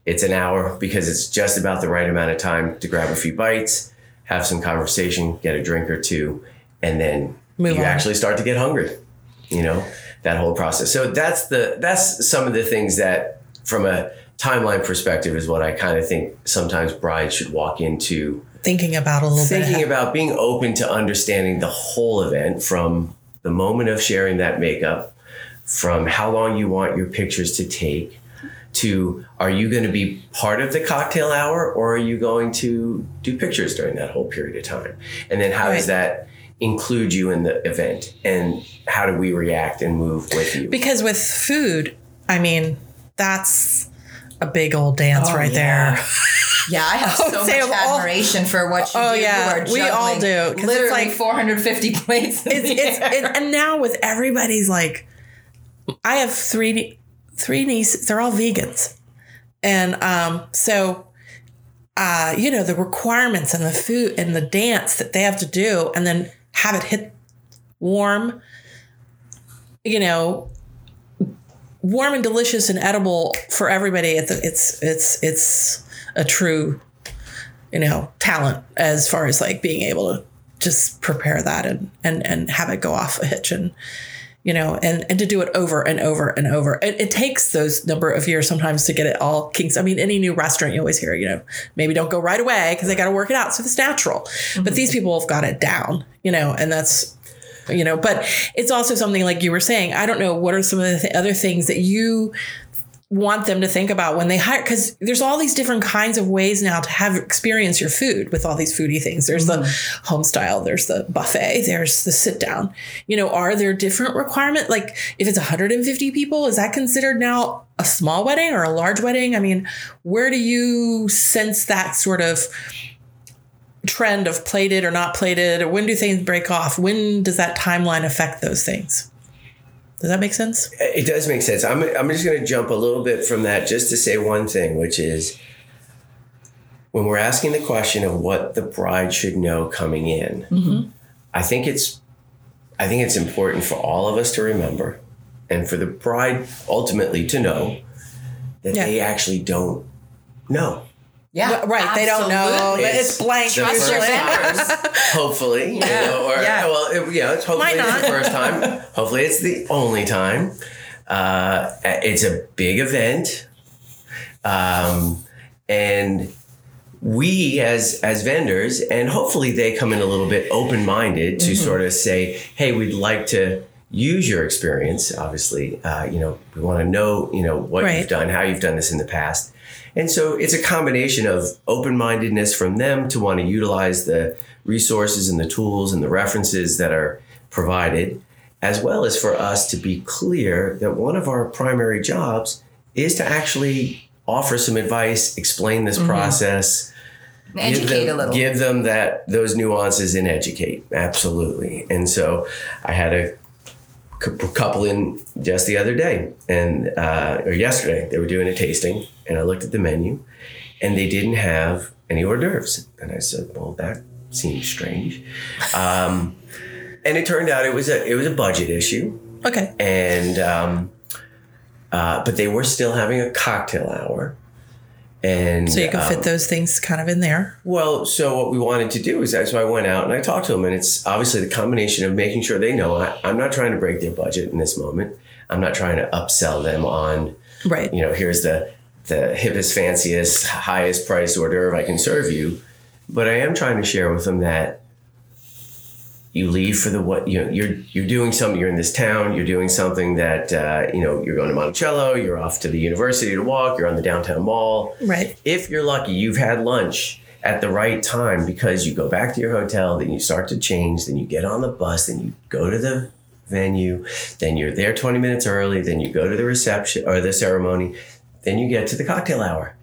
it's 0.05 0.23
an 0.23 0.33
hour 0.33 0.77
because 0.79 1.07
it's 1.07 1.27
just 1.29 1.57
about 1.57 1.81
the 1.81 1.87
right 1.87 2.09
amount 2.09 2.31
of 2.31 2.37
time 2.37 2.77
to 2.79 2.87
grab 2.87 3.09
a 3.09 3.15
few 3.15 3.33
bites, 3.35 3.93
have 4.25 4.45
some 4.45 4.61
conversation, 4.61 5.37
get 5.37 5.55
a 5.55 5.63
drink 5.63 5.89
or 5.89 5.99
two, 5.99 6.43
and 6.81 6.99
then 6.99 7.37
Move 7.57 7.77
you 7.77 7.83
on. 7.83 7.85
actually 7.85 8.13
start 8.15 8.37
to 8.37 8.43
get 8.43 8.57
hungry. 8.57 8.97
You 9.49 9.63
know 9.63 9.85
that 10.23 10.37
whole 10.37 10.55
process. 10.55 10.91
So 10.91 11.11
that's 11.11 11.47
the 11.47 11.77
that's 11.79 12.27
some 12.27 12.47
of 12.47 12.53
the 12.53 12.63
things 12.63 12.97
that, 12.97 13.41
from 13.63 13.85
a 13.85 14.11
timeline 14.37 14.83
perspective, 14.85 15.35
is 15.35 15.47
what 15.47 15.61
I 15.61 15.71
kind 15.71 15.97
of 15.97 16.07
think 16.07 16.35
sometimes 16.45 16.91
brides 16.93 17.33
should 17.35 17.51
walk 17.53 17.79
into 17.81 18.45
thinking 18.63 18.95
about 18.95 19.23
a 19.23 19.27
little 19.27 19.43
bit 19.43 19.65
thinking 19.65 19.83
about 19.83 20.13
being 20.13 20.31
open 20.31 20.73
to 20.75 20.89
understanding 20.89 21.59
the 21.59 21.67
whole 21.67 22.21
event 22.23 22.63
from 22.63 23.13
the 23.41 23.51
moment 23.51 23.89
of 23.89 24.01
sharing 24.01 24.37
that 24.37 24.59
makeup, 24.59 25.15
from 25.65 26.07
how 26.07 26.31
long 26.31 26.57
you 26.57 26.67
want 26.67 26.95
your 26.97 27.07
pictures 27.07 27.57
to 27.57 27.67
take, 27.67 28.19
to 28.73 29.25
are 29.39 29.49
you 29.49 29.69
going 29.69 29.83
to 29.83 29.91
be 29.91 30.23
part 30.31 30.61
of 30.61 30.71
the 30.73 30.79
cocktail 30.83 31.31
hour 31.31 31.71
or 31.71 31.93
are 31.93 31.97
you 31.97 32.17
going 32.17 32.51
to 32.53 33.05
do 33.21 33.37
pictures 33.37 33.75
during 33.75 33.95
that 33.97 34.11
whole 34.11 34.25
period 34.29 34.55
of 34.55 34.63
time? 34.63 34.97
And 35.29 35.39
then 35.41 35.51
how 35.51 35.67
Right. 35.67 35.75
does 35.75 35.87
that 35.87 36.27
include 36.59 37.13
you 37.13 37.29
in 37.31 37.43
the 37.43 37.65
event? 37.69 38.13
And 38.23 38.65
how 38.87 39.05
do 39.05 39.17
we 39.17 39.31
react 39.33 39.81
and 39.81 39.97
move 39.97 40.29
with 40.33 40.55
you? 40.55 40.69
because 40.69 41.03
with 41.03 41.17
food 41.17 41.95
i 42.29 42.39
mean 42.39 42.77
that's 43.15 43.89
a 44.41 44.47
big 44.47 44.75
old 44.75 44.97
dance 44.97 45.29
Oh, 45.29 45.35
right 45.35 45.51
yeah. 45.51 45.95
there 45.95 46.05
Yeah, 46.69 46.83
I 46.85 46.97
have 46.97 47.11
so 47.17 47.25
would 47.25 47.33
much 47.47 47.59
of 47.61 47.71
all- 47.71 47.97
admiration 47.99 48.45
for 48.45 48.69
what 48.69 48.93
you 48.93 48.99
Oh, 48.99 49.15
do. 49.15 49.21
yeah, 49.21 49.65
You 49.65 49.73
we 49.73 49.81
all 49.81 50.15
do. 50.15 50.21
do, 50.21 50.35
'cause 50.49 50.53
it's 50.55 50.63
Literally 50.63 51.05
like- 51.05 51.11
450 51.11 51.91
plates. 51.91 52.43
It's, 52.45 52.69
it's 52.69 52.97
it, 52.99 53.37
and 53.37 53.51
now 53.51 53.77
with 53.77 53.97
everybody's 54.01 54.69
like 54.69 55.07
i 56.05 56.15
have 56.15 56.31
three 56.33 56.97
three 57.35 57.65
nieces 57.65 58.07
they're 58.07 58.21
all 58.21 58.31
vegans 58.31 58.97
and 59.61 60.01
um 60.01 60.43
so 60.53 61.07
uh 61.97 62.33
you 62.37 62.49
know 62.49 62.63
the 62.63 62.73
requirements 62.73 63.53
and 63.53 63.65
the 63.65 63.71
food 63.71 64.13
and 64.17 64.33
the 64.33 64.39
dance 64.41 64.95
that 64.97 65.11
they 65.11 65.23
have 65.23 65.37
to 65.37 65.45
do 65.45 65.91
and 65.93 66.07
then 66.07 66.31
have 66.53 66.73
it 66.75 66.83
hit 66.83 67.13
warm 67.81 68.41
you 69.83 69.99
know 69.99 70.49
warm 71.83 72.13
and 72.13 72.23
delicious 72.23 72.69
and 72.69 72.79
edible 72.79 73.35
for 73.49 73.69
everybody 73.69 74.11
it's 74.11 74.31
it's 74.31 74.81
it's 74.81 75.21
it's 75.21 75.83
a 76.15 76.23
true 76.23 76.81
you 77.71 77.79
know 77.79 78.11
talent 78.19 78.63
as 78.77 79.09
far 79.09 79.27
as 79.27 79.39
like 79.41 79.61
being 79.61 79.83
able 79.83 80.15
to 80.15 80.23
just 80.59 81.01
prepare 81.01 81.43
that 81.43 81.65
and 81.65 81.91
and 82.03 82.25
and 82.25 82.49
have 82.49 82.69
it 82.69 82.81
go 82.81 82.93
off 82.93 83.21
a 83.21 83.25
hitch 83.25 83.51
and 83.51 83.75
you 84.43 84.53
know, 84.53 84.77
and, 84.83 85.05
and 85.09 85.17
to 85.19 85.25
do 85.25 85.41
it 85.41 85.49
over 85.55 85.81
and 85.87 86.01
over 86.01 86.27
and 86.29 86.47
over. 86.47 86.77
It, 86.81 86.99
it 86.99 87.11
takes 87.11 87.53
those 87.53 87.87
number 87.87 88.11
of 88.11 88.27
years 88.27 88.47
sometimes 88.47 88.85
to 88.85 88.93
get 88.93 89.05
it 89.05 89.19
all 89.21 89.49
kinks. 89.49 89.77
I 89.77 89.81
mean, 89.81 89.99
any 89.99 90.19
new 90.19 90.33
restaurant 90.33 90.73
you 90.73 90.81
always 90.81 90.99
hear, 90.99 91.13
you 91.13 91.27
know, 91.27 91.41
maybe 91.77 91.93
don't 91.93 92.11
go 92.11 92.19
right 92.19 92.39
away 92.39 92.73
because 92.75 92.89
they 92.89 92.95
got 92.95 93.05
to 93.05 93.11
work 93.11 93.29
it 93.29 93.37
out. 93.37 93.53
So 93.53 93.63
it's 93.63 93.77
natural. 93.77 94.19
Mm-hmm. 94.21 94.63
But 94.63 94.75
these 94.75 94.91
people 94.91 95.17
have 95.17 95.29
got 95.29 95.45
it 95.45 95.61
down, 95.61 96.03
you 96.23 96.31
know, 96.31 96.53
and 96.57 96.69
that's, 96.69 97.17
you 97.69 97.83
know, 97.83 97.97
but 97.97 98.25
it's 98.55 98.71
also 98.71 98.95
something 98.95 99.23
like 99.23 99.43
you 99.43 99.51
were 99.51 99.59
saying. 99.59 99.93
I 99.93 100.05
don't 100.05 100.19
know 100.19 100.35
what 100.35 100.53
are 100.53 100.63
some 100.63 100.79
of 100.79 100.85
the 100.85 100.99
th- 100.99 101.13
other 101.13 101.33
things 101.33 101.67
that 101.67 101.79
you 101.79 102.33
want 103.13 103.45
them 103.45 103.61
to 103.61 103.67
think 103.67 103.91
about 103.91 104.17
when 104.17 104.27
they 104.27 104.37
hire 104.37 104.63
because 104.63 104.95
there's 104.95 105.21
all 105.21 105.37
these 105.37 105.53
different 105.53 105.83
kinds 105.83 106.17
of 106.17 106.27
ways 106.27 106.63
now 106.63 106.79
to 106.79 106.89
have 106.89 107.15
experience 107.15 107.79
your 107.79 107.89
food 107.89 108.31
with 108.31 108.43
all 108.43 108.55
these 108.55 108.75
foodie 108.75 108.99
things 108.99 109.27
there's 109.27 109.47
mm-hmm. 109.47 109.61
the 109.61 110.07
home 110.09 110.23
style 110.23 110.63
there's 110.63 110.87
the 110.87 111.05
buffet 111.09 111.61
there's 111.67 112.05
the 112.05 112.11
sit 112.11 112.39
down 112.39 112.73
you 113.05 113.15
know 113.15 113.29
are 113.29 113.55
there 113.55 113.71
different 113.71 114.15
requirement 114.15 114.67
like 114.67 114.97
if 115.19 115.27
it's 115.27 115.37
150 115.37 116.09
people 116.09 116.47
is 116.47 116.55
that 116.55 116.73
considered 116.73 117.19
now 117.19 117.63
a 117.77 117.85
small 117.85 118.25
wedding 118.25 118.51
or 118.51 118.63
a 118.63 118.71
large 118.71 118.99
wedding 118.99 119.35
i 119.35 119.39
mean 119.39 119.67
where 120.01 120.31
do 120.31 120.39
you 120.39 121.07
sense 121.07 121.65
that 121.65 121.95
sort 121.95 122.19
of 122.19 122.39
trend 123.85 124.27
of 124.27 124.45
plated 124.45 124.83
or 124.83 124.91
not 124.91 125.13
plated 125.13 125.61
or 125.61 125.67
when 125.67 125.85
do 125.85 125.95
things 125.95 126.23
break 126.23 126.49
off 126.49 126.79
when 126.79 127.21
does 127.21 127.37
that 127.37 127.57
timeline 127.57 128.05
affect 128.05 128.41
those 128.41 128.63
things 128.63 129.11
does 130.03 130.09
that 130.09 130.19
make 130.19 130.33
sense? 130.33 130.69
It 130.81 131.07
does 131.07 131.29
make 131.29 131.41
sense. 131.41 131.63
I'm, 131.63 131.81
I'm 131.81 132.09
just 132.09 132.25
going 132.25 132.37
to 132.37 132.45
jump 132.45 132.69
a 132.69 132.73
little 132.73 133.05
bit 133.05 133.25
from 133.25 133.43
that 133.43 133.69
just 133.69 133.89
to 133.89 133.95
say 133.95 134.17
one 134.17 134.49
thing, 134.49 134.75
which 134.75 134.99
is 134.99 135.39
when 136.91 137.05
we're 137.05 137.15
asking 137.15 137.53
the 137.53 137.61
question 137.61 138.03
of 138.03 138.19
what 138.19 138.53
the 138.53 138.61
bride 138.61 139.13
should 139.13 139.37
know 139.37 139.67
coming 139.67 140.09
in, 140.09 140.45
mm-hmm. 140.51 140.89
I 141.33 141.41
think 141.41 141.67
it's 141.67 142.01
I 142.77 142.89
think 142.89 143.01
it's 143.01 143.15
important 143.15 143.63
for 143.63 143.75
all 143.75 144.09
of 144.09 144.17
us 144.17 144.33
to 144.33 144.43
remember 144.43 144.99
and 145.49 145.69
for 145.69 145.77
the 145.77 145.85
bride 145.85 146.49
ultimately 146.67 147.25
to 147.27 147.39
know 147.39 147.81
that 148.63 148.75
yeah. 148.75 148.85
they 148.85 148.99
actually 148.99 149.39
don't 149.39 149.87
know. 150.49 150.83
Yeah, 151.33 151.65
right. 151.65 151.81
Absolutely. 151.81 151.99
They 151.99 152.05
don't 152.05 152.29
know. 152.29 152.75
It's, 152.79 153.09
it's 153.09 153.17
blank. 153.17 153.51
Trust 153.51 153.91
your 153.91 153.99
vendors. 153.99 154.71
hopefully, 155.13 155.79
yeah. 155.79 156.01
You 156.01 156.07
know, 156.07 156.25
or 156.27 156.35
yeah. 156.35 156.65
well, 156.65 156.91
it, 156.91 157.11
yeah, 157.11 157.33
it's 157.33 157.43
hopefully 157.43 157.71
it's 157.71 158.01
the 158.01 158.07
first 158.07 158.31
time. 158.31 158.79
hopefully, 158.93 159.21
it's 159.23 159.41
the 159.41 159.65
only 159.71 160.05
time. 160.05 160.51
Uh, 161.07 161.75
it's 161.83 162.23
a 162.23 162.47
big 162.55 162.79
event, 162.79 163.47
um, 164.43 165.23
and 165.67 166.31
we 167.01 167.59
as 167.59 167.99
as 168.03 168.21
vendors, 168.21 168.81
and 168.81 169.09
hopefully 169.09 169.51
they 169.51 169.75
come 169.75 169.91
in 169.91 169.99
a 169.99 170.05
little 170.05 170.29
bit 170.29 170.47
open 170.51 170.85
minded 170.85 171.39
to 171.39 171.51
mm-hmm. 171.53 171.63
sort 171.63 171.81
of 171.81 171.93
say, 171.93 172.33
"Hey, 172.55 172.71
we'd 172.71 172.93
like 172.93 173.25
to." 173.27 173.63
use 173.95 174.27
your 174.27 174.43
experience 174.43 175.15
obviously 175.19 175.79
uh, 175.83 176.03
you 176.05 176.19
know 176.19 176.39
we 176.55 176.61
want 176.63 176.79
to 176.79 176.83
know 176.83 177.29
you 177.31 177.43
know 177.43 177.55
what 177.55 177.83
right. 177.83 177.99
you've 177.99 178.07
done 178.07 178.27
how 178.27 178.41
you've 178.41 178.59
done 178.59 178.75
this 178.75 178.91
in 178.91 178.97
the 178.97 179.05
past 179.05 179.52
and 179.95 180.09
so 180.09 180.35
it's 180.35 180.53
a 180.53 180.61
combination 180.61 181.27
of 181.27 181.45
open 181.67 181.97
mindedness 181.97 182.55
from 182.55 182.77
them 182.77 183.07
to 183.09 183.19
want 183.19 183.39
to 183.39 183.45
utilize 183.45 184.05
the 184.05 184.37
resources 184.65 185.29
and 185.29 185.39
the 185.39 185.47
tools 185.47 185.93
and 185.93 186.01
the 186.01 186.09
references 186.09 186.77
that 186.77 186.91
are 186.91 187.21
provided, 187.49 188.21
as 188.61 188.81
well 188.81 189.05
as 189.05 189.19
for 189.19 189.35
us 189.35 189.69
to 189.69 189.77
be 189.77 190.01
clear 190.01 190.77
that 190.79 190.95
one 190.95 191.15
of 191.15 191.27
our 191.27 191.45
primary 191.45 192.01
jobs 192.01 192.63
is 192.95 193.15
to 193.15 193.25
actually 193.25 194.09
offer 194.27 194.57
some 194.57 194.77
advice, 194.77 195.37
explain 195.37 195.85
this 195.85 195.97
mm-hmm. 195.97 196.07
process. 196.07 196.93
Educate 197.55 198.05
them, 198.05 198.15
a 198.15 198.17
little. 198.17 198.33
Give 198.33 198.57
them 198.57 198.83
that 198.83 199.27
those 199.27 199.55
nuances 199.55 200.15
and 200.15 200.27
educate. 200.27 200.85
Absolutely. 200.91 201.85
And 201.89 202.09
so 202.09 202.47
I 202.83 202.93
had 202.93 203.13
a 203.13 203.37
couple 204.53 204.85
in 204.85 205.19
just 205.41 205.67
the 205.67 205.77
other 205.77 205.95
day 205.95 206.33
and 206.47 206.89
uh, 206.97 207.41
or 207.45 207.51
yesterday. 207.51 208.07
They 208.09 208.17
were 208.17 208.27
doing 208.27 208.47
a 208.47 208.55
tasting 208.55 209.05
and 209.27 209.37
I 209.37 209.43
looked 209.43 209.63
at 209.63 209.71
the 209.71 209.79
menu 209.79 210.23
and 210.81 210.97
they 210.97 211.09
didn't 211.09 211.35
have 211.35 211.91
any 212.09 212.23
hors 212.23 212.37
d'oeuvres. 212.37 212.87
And 213.01 213.11
I 213.11 213.19
said 213.19 213.49
well 213.55 213.73
that 213.73 214.03
seems 214.29 214.67
strange. 214.67 215.23
Um, 215.75 216.35
and 217.05 217.17
it 217.17 217.25
turned 217.25 217.49
out 217.49 217.65
it 217.65 217.73
was 217.73 217.89
a 217.89 218.05
it 218.05 218.15
was 218.15 218.27
a 218.27 218.35
budget 218.35 218.69
issue. 218.69 219.19
Okay. 219.45 219.73
And 219.79 220.39
um, 220.39 220.91
uh, 221.91 222.23
but 222.23 222.37
they 222.37 222.47
were 222.47 222.63
still 222.63 222.93
having 222.93 223.21
a 223.21 223.29
cocktail 223.29 223.89
hour 223.89 224.35
and 225.23 225.71
so 225.71 225.79
you 225.79 225.89
can 225.89 226.01
um, 226.01 226.09
fit 226.09 226.23
those 226.23 226.47
things 226.47 226.81
kind 226.81 226.99
of 226.99 227.07
in 227.07 227.21
there. 227.21 227.57
Well, 227.63 228.05
so 228.05 228.37
what 228.37 228.51
we 228.51 228.59
wanted 228.59 228.91
to 228.91 229.01
do 229.01 229.21
is 229.21 229.31
so 229.31 229.59
I 229.59 229.63
went 229.63 229.87
out 229.87 230.03
and 230.03 230.11
I 230.11 230.19
talked 230.19 230.47
to 230.47 230.51
them, 230.51 230.65
and 230.65 230.75
it's 230.75 231.07
obviously 231.07 231.39
the 231.41 231.49
combination 231.49 232.05
of 232.05 232.13
making 232.13 232.41
sure 232.43 232.59
they 232.59 232.75
know 232.75 232.97
I, 232.97 233.17
I'm 233.23 233.37
not 233.37 233.53
trying 233.53 233.71
to 233.71 233.77
break 233.77 234.01
their 234.01 234.11
budget 234.11 234.51
in 234.51 234.57
this 234.57 234.77
moment. 234.77 235.17
I'm 235.49 235.61
not 235.61 235.73
trying 235.73 235.95
to 235.97 236.09
upsell 236.11 236.61
them 236.63 236.85
on, 236.85 237.35
right? 237.65 237.93
You 237.93 238.01
know, 238.01 238.13
here's 238.13 238.43
the 238.43 238.73
the 239.05 239.35
hippest, 239.37 239.73
fanciest, 239.73 240.47
highest 240.47 241.07
price 241.07 241.37
order 241.37 241.59
d'oeuvre 241.59 241.77
I 241.77 241.83
can 241.83 241.97
serve 241.97 242.31
you, 242.31 242.61
but 243.07 243.27
I 243.27 243.37
am 243.39 243.55
trying 243.55 243.77
to 243.77 243.83
share 243.83 244.13
with 244.13 244.25
them 244.25 244.39
that 244.39 244.82
you 246.33 246.49
leave 246.49 246.79
for 246.79 246.89
the 246.89 247.01
what 247.01 247.27
you 247.27 247.41
know 247.41 247.49
you're 247.49 247.75
you're 247.91 248.07
doing 248.07 248.31
something 248.31 248.59
you're 248.59 248.69
in 248.69 248.75
this 248.75 248.91
town 248.91 249.35
you're 249.35 249.45
doing 249.45 249.69
something 249.69 250.15
that 250.15 250.51
uh, 250.51 250.87
you 250.93 251.01
know 251.01 251.23
you're 251.23 251.35
going 251.35 251.47
to 251.47 251.55
Monticello 251.55 252.15
you're 252.15 252.37
off 252.37 252.59
to 252.61 252.67
the 252.67 252.79
university 252.79 253.31
to 253.31 253.41
walk 253.41 253.77
you're 253.77 253.87
on 253.87 253.95
the 253.95 254.01
downtown 254.01 254.41
mall. 254.41 254.95
Right. 255.01 255.39
If 255.45 255.69
you're 255.69 255.83
lucky 255.83 256.11
you've 256.11 256.37
had 256.37 256.61
lunch 256.61 257.21
at 257.43 257.61
the 257.61 257.69
right 257.69 258.01
time 258.01 258.45
because 258.45 258.87
you 258.87 258.93
go 258.93 259.07
back 259.07 259.35
to 259.35 259.41
your 259.41 259.51
hotel 259.51 259.97
then 259.97 260.11
you 260.11 260.19
start 260.19 260.47
to 260.49 260.57
change 260.57 261.05
then 261.05 261.17
you 261.17 261.25
get 261.25 261.45
on 261.45 261.61
the 261.61 261.67
bus 261.67 262.07
then 262.07 262.19
you 262.19 262.33
go 262.49 262.69
to 262.69 262.79
the 262.79 263.11
venue 263.47 264.03
then 264.39 264.57
you're 264.57 264.73
there 264.73 264.95
20 264.95 265.19
minutes 265.19 265.45
early 265.45 265.81
then 265.81 265.99
you 265.99 266.11
go 266.11 266.29
to 266.29 266.35
the 266.35 266.45
reception 266.45 267.07
or 267.07 267.21
the 267.21 267.33
ceremony 267.33 267.95
then 268.43 268.57
you 268.57 268.67
get 268.67 268.87
to 268.87 268.95
the 268.95 269.03
cocktail 269.03 269.41
hour 269.41 269.75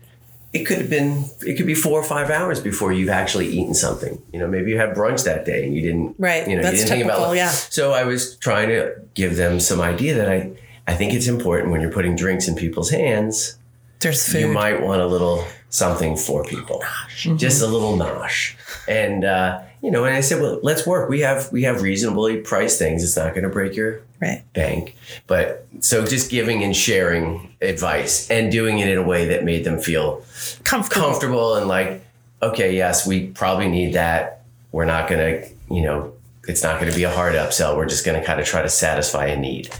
it 0.52 0.64
could 0.64 0.78
have 0.78 0.90
been 0.90 1.26
it 1.42 1.56
could 1.56 1.66
be 1.66 1.74
four 1.74 2.00
or 2.00 2.02
five 2.02 2.28
hours 2.30 2.60
before 2.60 2.92
you've 2.92 3.08
actually 3.08 3.46
eaten 3.48 3.74
something. 3.74 4.20
You 4.32 4.40
know 4.40 4.48
maybe 4.48 4.70
you 4.70 4.78
had 4.78 4.94
brunch 4.94 5.24
that 5.24 5.44
day 5.44 5.64
and 5.64 5.74
you 5.74 5.82
didn't 5.82 6.16
right. 6.18 6.48
you 6.48 6.56
know 6.56 6.62
That's 6.62 6.80
you 6.82 6.86
didn't 6.86 6.98
typical, 6.98 7.16
think 7.16 7.26
about 7.26 7.32
it. 7.34 7.36
yeah. 7.36 7.50
So 7.50 7.92
i 7.92 8.04
was 8.04 8.36
trying 8.36 8.68
to 8.70 8.94
give 9.14 9.36
them 9.36 9.60
some 9.60 9.80
idea 9.80 10.14
that 10.14 10.28
i 10.28 10.50
i 10.86 10.94
think 10.94 11.12
it's 11.14 11.28
important 11.28 11.70
when 11.70 11.80
you're 11.80 11.92
putting 11.92 12.16
drinks 12.16 12.48
in 12.48 12.54
people's 12.56 12.90
hands 12.90 13.56
there's 14.00 14.26
food. 14.26 14.40
you 14.40 14.48
might 14.48 14.80
want 14.82 15.00
a 15.02 15.06
little 15.06 15.44
something 15.68 16.16
for 16.16 16.42
people. 16.44 16.82
Mm-hmm. 16.82 17.36
just 17.36 17.62
a 17.62 17.66
little 17.66 17.96
nosh. 17.96 18.54
And 18.88 19.24
uh, 19.24 19.60
you 19.82 19.90
know 19.90 20.04
and 20.04 20.14
i 20.14 20.20
said 20.20 20.40
well 20.40 20.60
let's 20.62 20.86
work 20.86 21.08
we 21.08 21.20
have 21.20 21.50
we 21.52 21.62
have 21.62 21.82
reasonably 21.82 22.36
priced 22.38 22.78
things 22.78 23.02
it's 23.02 23.16
not 23.16 23.34
going 23.34 23.44
to 23.44 23.50
break 23.50 23.74
your 23.74 24.02
right. 24.20 24.42
bank 24.52 24.96
but 25.26 25.66
so 25.80 26.06
just 26.06 26.30
giving 26.30 26.62
and 26.62 26.76
sharing 26.76 27.54
advice 27.62 28.30
and 28.30 28.50
doing 28.52 28.78
it 28.78 28.88
in 28.88 28.98
a 28.98 29.02
way 29.02 29.26
that 29.26 29.44
made 29.44 29.64
them 29.64 29.78
feel 29.78 30.22
comfortable, 30.64 31.02
comfortable 31.02 31.54
and 31.56 31.68
like, 31.68 32.02
okay, 32.42 32.76
yes, 32.76 33.06
we 33.06 33.28
probably 33.28 33.68
need 33.68 33.94
that. 33.94 34.42
We're 34.72 34.84
not 34.84 35.08
going 35.08 35.42
to, 35.42 35.48
you 35.74 35.82
know, 35.82 36.12
it's 36.48 36.62
not 36.62 36.80
going 36.80 36.90
to 36.90 36.96
be 36.96 37.04
a 37.04 37.10
hard 37.10 37.34
upsell. 37.34 37.76
We're 37.76 37.86
just 37.86 38.04
going 38.04 38.18
to 38.18 38.24
kind 38.24 38.40
of 38.40 38.46
try 38.46 38.62
to 38.62 38.68
satisfy 38.68 39.26
a 39.26 39.36
need. 39.36 39.70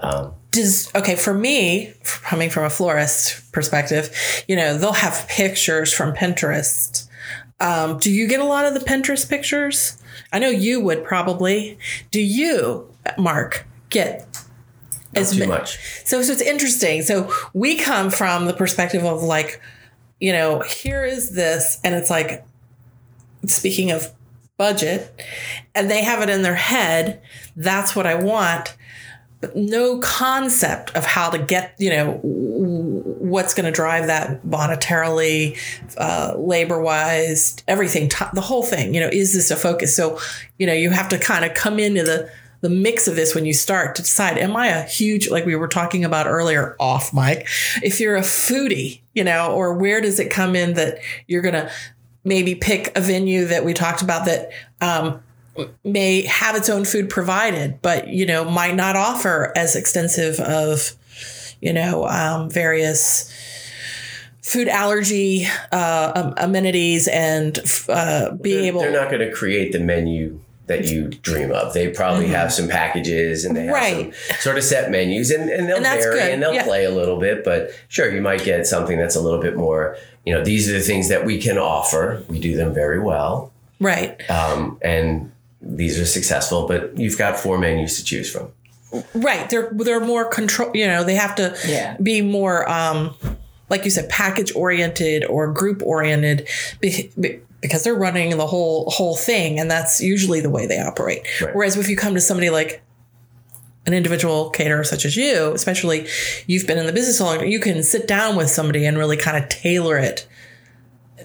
Um, 0.00 0.32
does 0.52 0.90
okay 0.94 1.16
for 1.16 1.34
me 1.34 1.92
coming 2.22 2.48
from 2.48 2.64
a 2.64 2.70
florist 2.70 3.52
perspective 3.52 4.44
you 4.46 4.56
know 4.56 4.78
they'll 4.78 4.92
have 4.92 5.26
pictures 5.28 5.92
from 5.92 6.14
pinterest 6.14 7.07
um, 7.60 7.98
do 7.98 8.10
you 8.10 8.28
get 8.28 8.40
a 8.40 8.44
lot 8.44 8.64
of 8.66 8.74
the 8.74 8.80
pinterest 8.80 9.28
pictures 9.28 10.02
i 10.32 10.38
know 10.38 10.48
you 10.48 10.80
would 10.80 11.04
probably 11.04 11.78
do 12.10 12.20
you 12.20 12.88
mark 13.16 13.66
get 13.90 14.26
Not 15.12 15.22
as 15.22 15.36
too 15.36 15.46
much 15.46 15.78
so 16.04 16.22
so 16.22 16.32
it's 16.32 16.42
interesting 16.42 17.02
so 17.02 17.32
we 17.54 17.76
come 17.76 18.10
from 18.10 18.46
the 18.46 18.54
perspective 18.54 19.04
of 19.04 19.22
like 19.22 19.60
you 20.20 20.32
know, 20.32 20.60
here 20.60 21.04
is 21.04 21.30
this. 21.30 21.80
And 21.84 21.94
it's 21.94 22.10
like, 22.10 22.44
speaking 23.46 23.90
of 23.90 24.12
budget, 24.56 25.14
and 25.74 25.90
they 25.90 26.02
have 26.02 26.22
it 26.22 26.28
in 26.28 26.42
their 26.42 26.56
head, 26.56 27.22
that's 27.56 27.94
what 27.94 28.06
I 28.06 28.16
want. 28.16 28.76
No 29.54 29.98
concept 30.00 30.96
of 30.96 31.04
how 31.04 31.30
to 31.30 31.38
get, 31.38 31.74
you 31.78 31.90
know, 31.90 32.18
what's 32.22 33.54
going 33.54 33.66
to 33.66 33.72
drive 33.72 34.08
that 34.08 34.42
monetarily, 34.42 35.56
uh, 35.96 36.34
labor 36.36 36.80
wise, 36.80 37.56
everything, 37.68 38.08
t- 38.08 38.24
the 38.32 38.40
whole 38.40 38.64
thing. 38.64 38.94
You 38.94 39.00
know, 39.00 39.10
is 39.12 39.34
this 39.34 39.50
a 39.50 39.56
focus? 39.56 39.94
So, 39.94 40.18
you 40.58 40.66
know, 40.66 40.72
you 40.72 40.90
have 40.90 41.08
to 41.10 41.18
kind 41.18 41.44
of 41.44 41.54
come 41.54 41.78
into 41.78 42.02
the 42.02 42.30
the 42.60 42.68
mix 42.68 43.06
of 43.06 43.14
this 43.14 43.36
when 43.36 43.44
you 43.44 43.52
start 43.52 43.94
to 43.94 44.02
decide 44.02 44.36
am 44.36 44.56
i 44.56 44.66
a 44.66 44.82
huge 44.82 45.30
like 45.30 45.46
we 45.46 45.54
were 45.54 45.68
talking 45.68 46.04
about 46.04 46.26
earlier 46.26 46.74
off 46.80 47.14
mic 47.14 47.46
if 47.84 48.00
you're 48.00 48.16
a 48.16 48.20
foodie 48.22 49.00
you 49.14 49.22
know 49.22 49.52
or 49.52 49.74
where 49.74 50.00
does 50.00 50.18
it 50.18 50.28
come 50.28 50.56
in 50.56 50.74
that 50.74 50.98
you're 51.28 51.40
gonna 51.40 51.70
maybe 52.24 52.54
pick 52.54 52.96
a 52.96 53.00
venue 53.00 53.44
that 53.44 53.64
we 53.64 53.72
talked 53.72 54.02
about 54.02 54.26
that 54.26 54.50
um, 54.80 55.22
may 55.84 56.22
have 56.26 56.54
its 56.56 56.68
own 56.68 56.84
food 56.84 57.08
provided 57.08 57.80
but 57.82 58.08
you 58.08 58.26
know 58.26 58.44
might 58.44 58.74
not 58.74 58.96
offer 58.96 59.52
as 59.56 59.74
extensive 59.76 60.38
of 60.40 60.92
you 61.60 61.72
know 61.72 62.06
um, 62.06 62.48
various 62.50 63.32
food 64.42 64.68
allergy 64.68 65.46
uh, 65.72 66.32
amenities 66.38 67.06
and 67.08 67.58
uh, 67.88 68.30
being 68.36 68.58
they're, 68.58 68.66
able 68.68 68.80
they're 68.80 68.92
not 68.92 69.10
going 69.10 69.20
to 69.26 69.32
create 69.32 69.72
the 69.72 69.78
menu 69.80 70.40
that 70.68 70.84
you 70.84 71.08
dream 71.08 71.50
of. 71.50 71.72
They 71.72 71.88
probably 71.88 72.28
have 72.28 72.52
some 72.52 72.68
packages 72.68 73.44
and 73.44 73.56
they 73.56 73.64
have 73.64 73.74
Right. 73.74 74.14
some 74.14 74.36
sort 74.38 74.58
of 74.58 74.64
set 74.64 74.90
menus 74.90 75.30
and, 75.30 75.48
and 75.48 75.66
they'll 75.66 75.76
And 75.76 75.84
vary 75.84 76.18
good, 76.20 76.30
and 76.30 76.42
they'll 76.42 76.52
yeah. 76.52 76.64
play 76.64 76.84
a 76.84 76.90
little 76.90 77.18
bit, 77.18 77.42
but 77.42 77.70
sure, 77.88 78.14
you 78.14 78.20
might 78.20 78.44
get 78.44 78.66
something 78.66 78.98
that's 78.98 79.16
a 79.16 79.20
little 79.20 79.40
bit 79.40 79.56
more, 79.56 79.96
you 80.26 80.34
know, 80.34 80.44
these 80.44 80.68
are 80.68 80.74
the 80.74 80.80
things 80.80 81.08
that 81.08 81.24
we 81.24 81.40
can 81.40 81.56
offer. 81.56 82.22
We 82.28 82.38
do 82.38 82.54
them 82.54 82.74
very 82.74 83.00
well. 83.00 83.50
Right. 83.80 84.28
Um, 84.30 84.78
and 84.82 85.32
these 85.60 85.98
are 85.98 86.06
successful, 86.06 86.66
but 86.68 86.96
you've 86.98 87.18
got 87.18 87.38
four 87.38 87.58
menus 87.58 87.96
to 87.98 88.04
choose 88.04 88.30
from. 88.30 88.52
Right. 89.14 89.48
They're 89.50 89.70
they're 89.72 90.00
more 90.00 90.24
control. 90.24 90.70
You 90.74 90.86
know, 90.86 91.04
they 91.04 91.14
have 91.16 91.34
to 91.36 91.56
Yeah. 91.66 91.96
be 92.02 92.22
more, 92.22 92.68
um, 92.70 93.14
like 93.68 93.84
you 93.84 93.90
said, 93.90 94.08
package 94.08 94.54
oriented 94.54 95.24
or 95.26 95.52
group 95.52 95.82
oriented, 95.84 96.48
be, 96.80 97.10
be- 97.20 97.40
because 97.60 97.82
they're 97.84 97.94
running 97.94 98.36
the 98.36 98.46
whole 98.46 98.88
whole 98.88 99.16
thing, 99.16 99.58
and 99.58 99.70
that's 99.70 100.00
usually 100.00 100.40
the 100.40 100.48
way 100.48 100.66
they 100.66 100.78
operate. 100.80 101.26
Right. 101.42 101.54
Whereas 101.54 101.76
if 101.76 101.88
you 101.88 101.96
come 101.96 102.14
to 102.14 102.20
somebody 102.20 102.50
like 102.50 102.80
an 103.84 103.94
individual 103.94 104.50
caterer 104.50 104.84
such 104.84 105.04
as 105.04 105.16
you, 105.16 105.52
especially 105.54 106.06
you've 106.46 106.66
been 106.66 106.78
in 106.78 106.86
the 106.86 106.92
business 106.92 107.18
so 107.18 107.24
long, 107.24 107.46
you 107.46 107.58
can 107.58 107.82
sit 107.82 108.06
down 108.06 108.36
with 108.36 108.48
somebody 108.50 108.84
and 108.86 108.96
really 108.96 109.16
kind 109.16 109.42
of 109.42 109.48
tailor 109.48 109.98
it, 109.98 110.26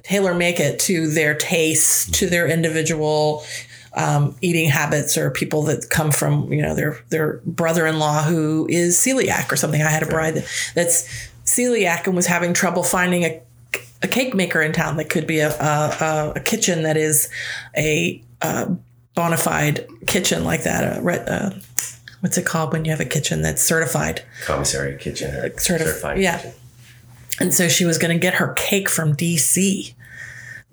tailor 0.04 0.34
make 0.34 0.60
it 0.60 0.80
to 0.80 1.08
their 1.10 1.36
taste, 1.36 2.14
to 2.16 2.28
their 2.28 2.48
individual 2.48 3.44
um, 3.96 4.36
eating 4.42 4.70
habits, 4.70 5.18
or 5.18 5.32
people 5.32 5.64
that 5.64 5.90
come 5.90 6.12
from 6.12 6.52
you 6.52 6.62
know 6.62 6.76
their 6.76 7.00
their 7.10 7.42
brother 7.46 7.86
in 7.86 8.00
law 8.00 8.24
who 8.24 8.68
is 8.70 8.98
celiac 8.98 9.52
or 9.52 9.56
something. 9.56 9.82
I 9.82 9.90
had 9.90 10.04
a 10.04 10.08
bride 10.08 10.36
that, 10.36 10.72
that's 10.76 11.08
celiac 11.46 12.06
and 12.06 12.16
was 12.16 12.28
having 12.28 12.54
trouble 12.54 12.84
finding 12.84 13.24
a 13.24 13.42
a 14.02 14.08
cake 14.08 14.34
maker 14.34 14.62
in 14.62 14.74
town 14.74 14.98
that 14.98 15.10
could 15.10 15.28
be 15.28 15.40
a 15.40 15.50
a, 15.50 15.98
a, 16.00 16.34
a 16.36 16.40
kitchen 16.40 16.84
that 16.84 16.98
is 16.98 17.30
a, 17.76 18.22
uh 18.42 18.74
bona 19.16 19.38
fide 19.38 19.88
kitchen 20.08 20.44
like 20.44 20.64
that. 20.64 20.84
A, 20.84 21.32
uh, 21.32 21.60
what's 22.22 22.38
it 22.38 22.46
called 22.46 22.74
when 22.74 22.86
you 22.86 22.92
have 22.92 23.00
a 23.00 23.06
kitchen 23.06 23.42
that's 23.42 23.62
certified? 23.62 24.24
Commissary 24.46 24.98
kitchen 24.98 25.32
Sort 25.32 25.62
certified 25.62 26.20
yeah. 26.20 26.38
kitchen. 26.38 26.54
And 27.40 27.54
so 27.54 27.68
she 27.68 27.86
was 27.86 27.98
going 27.98 28.16
to 28.16 28.20
get 28.20 28.36
her 28.36 28.54
cake 28.54 28.90
from 28.90 29.16
DC, 29.16 29.94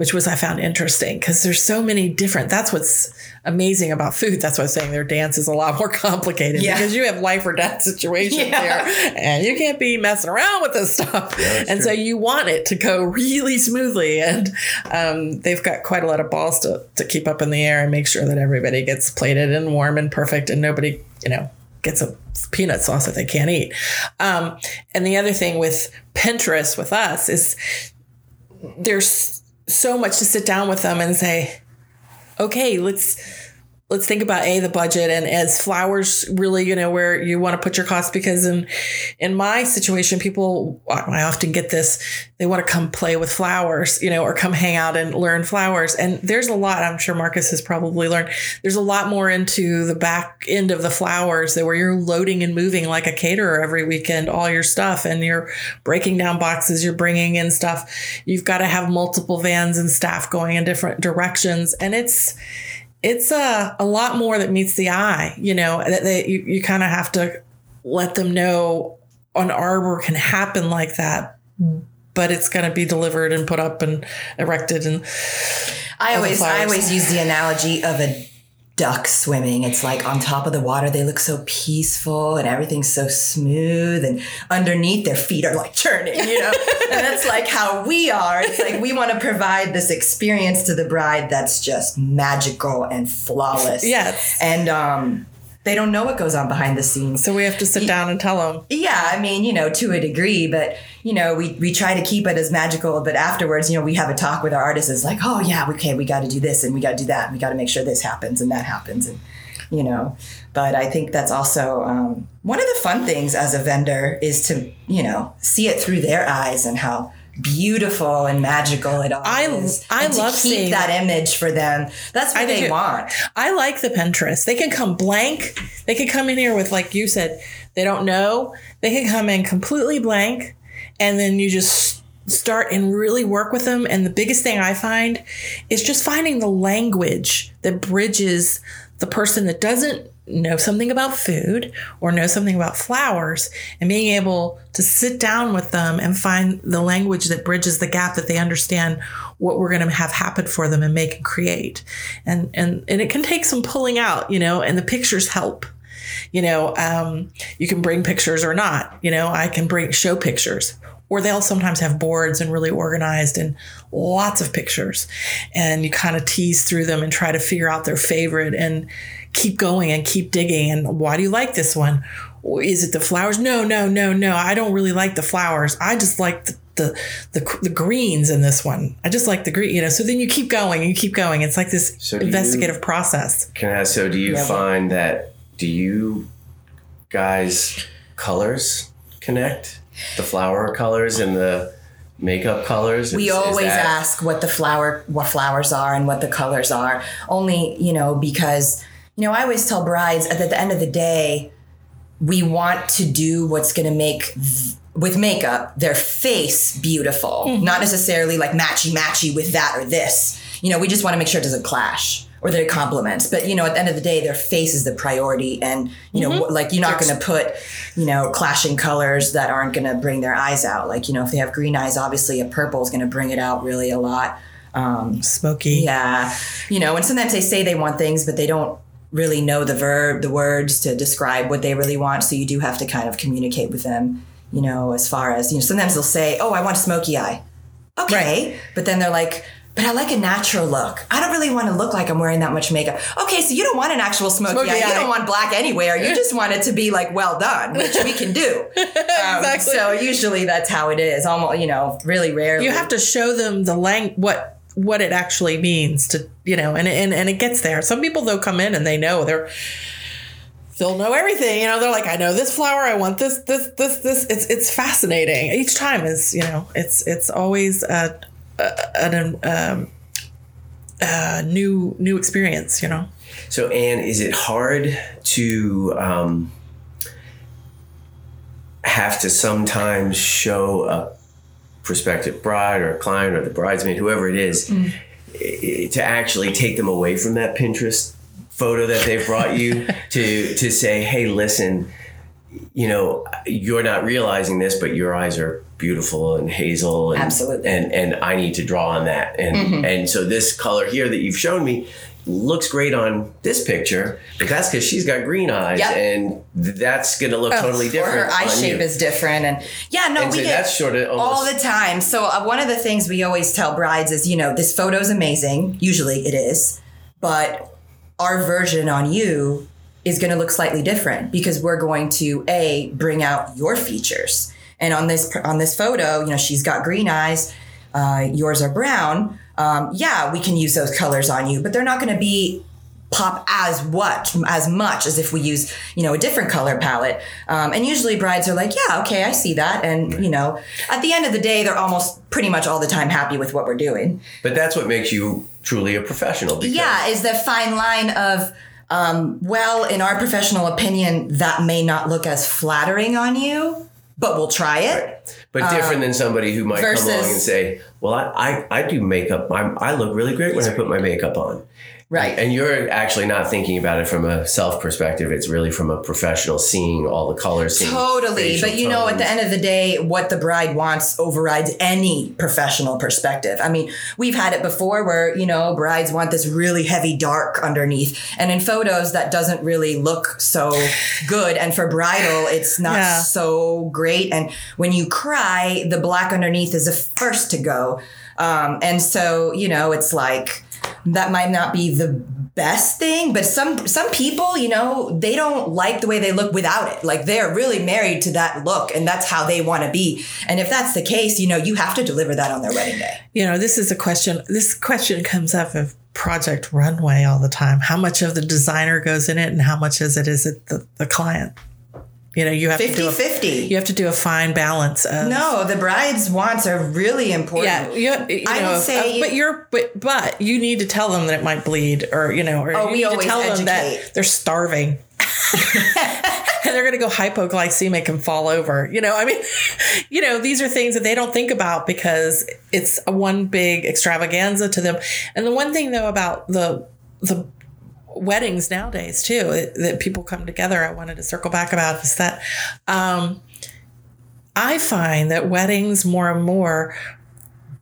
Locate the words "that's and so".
11.36-11.92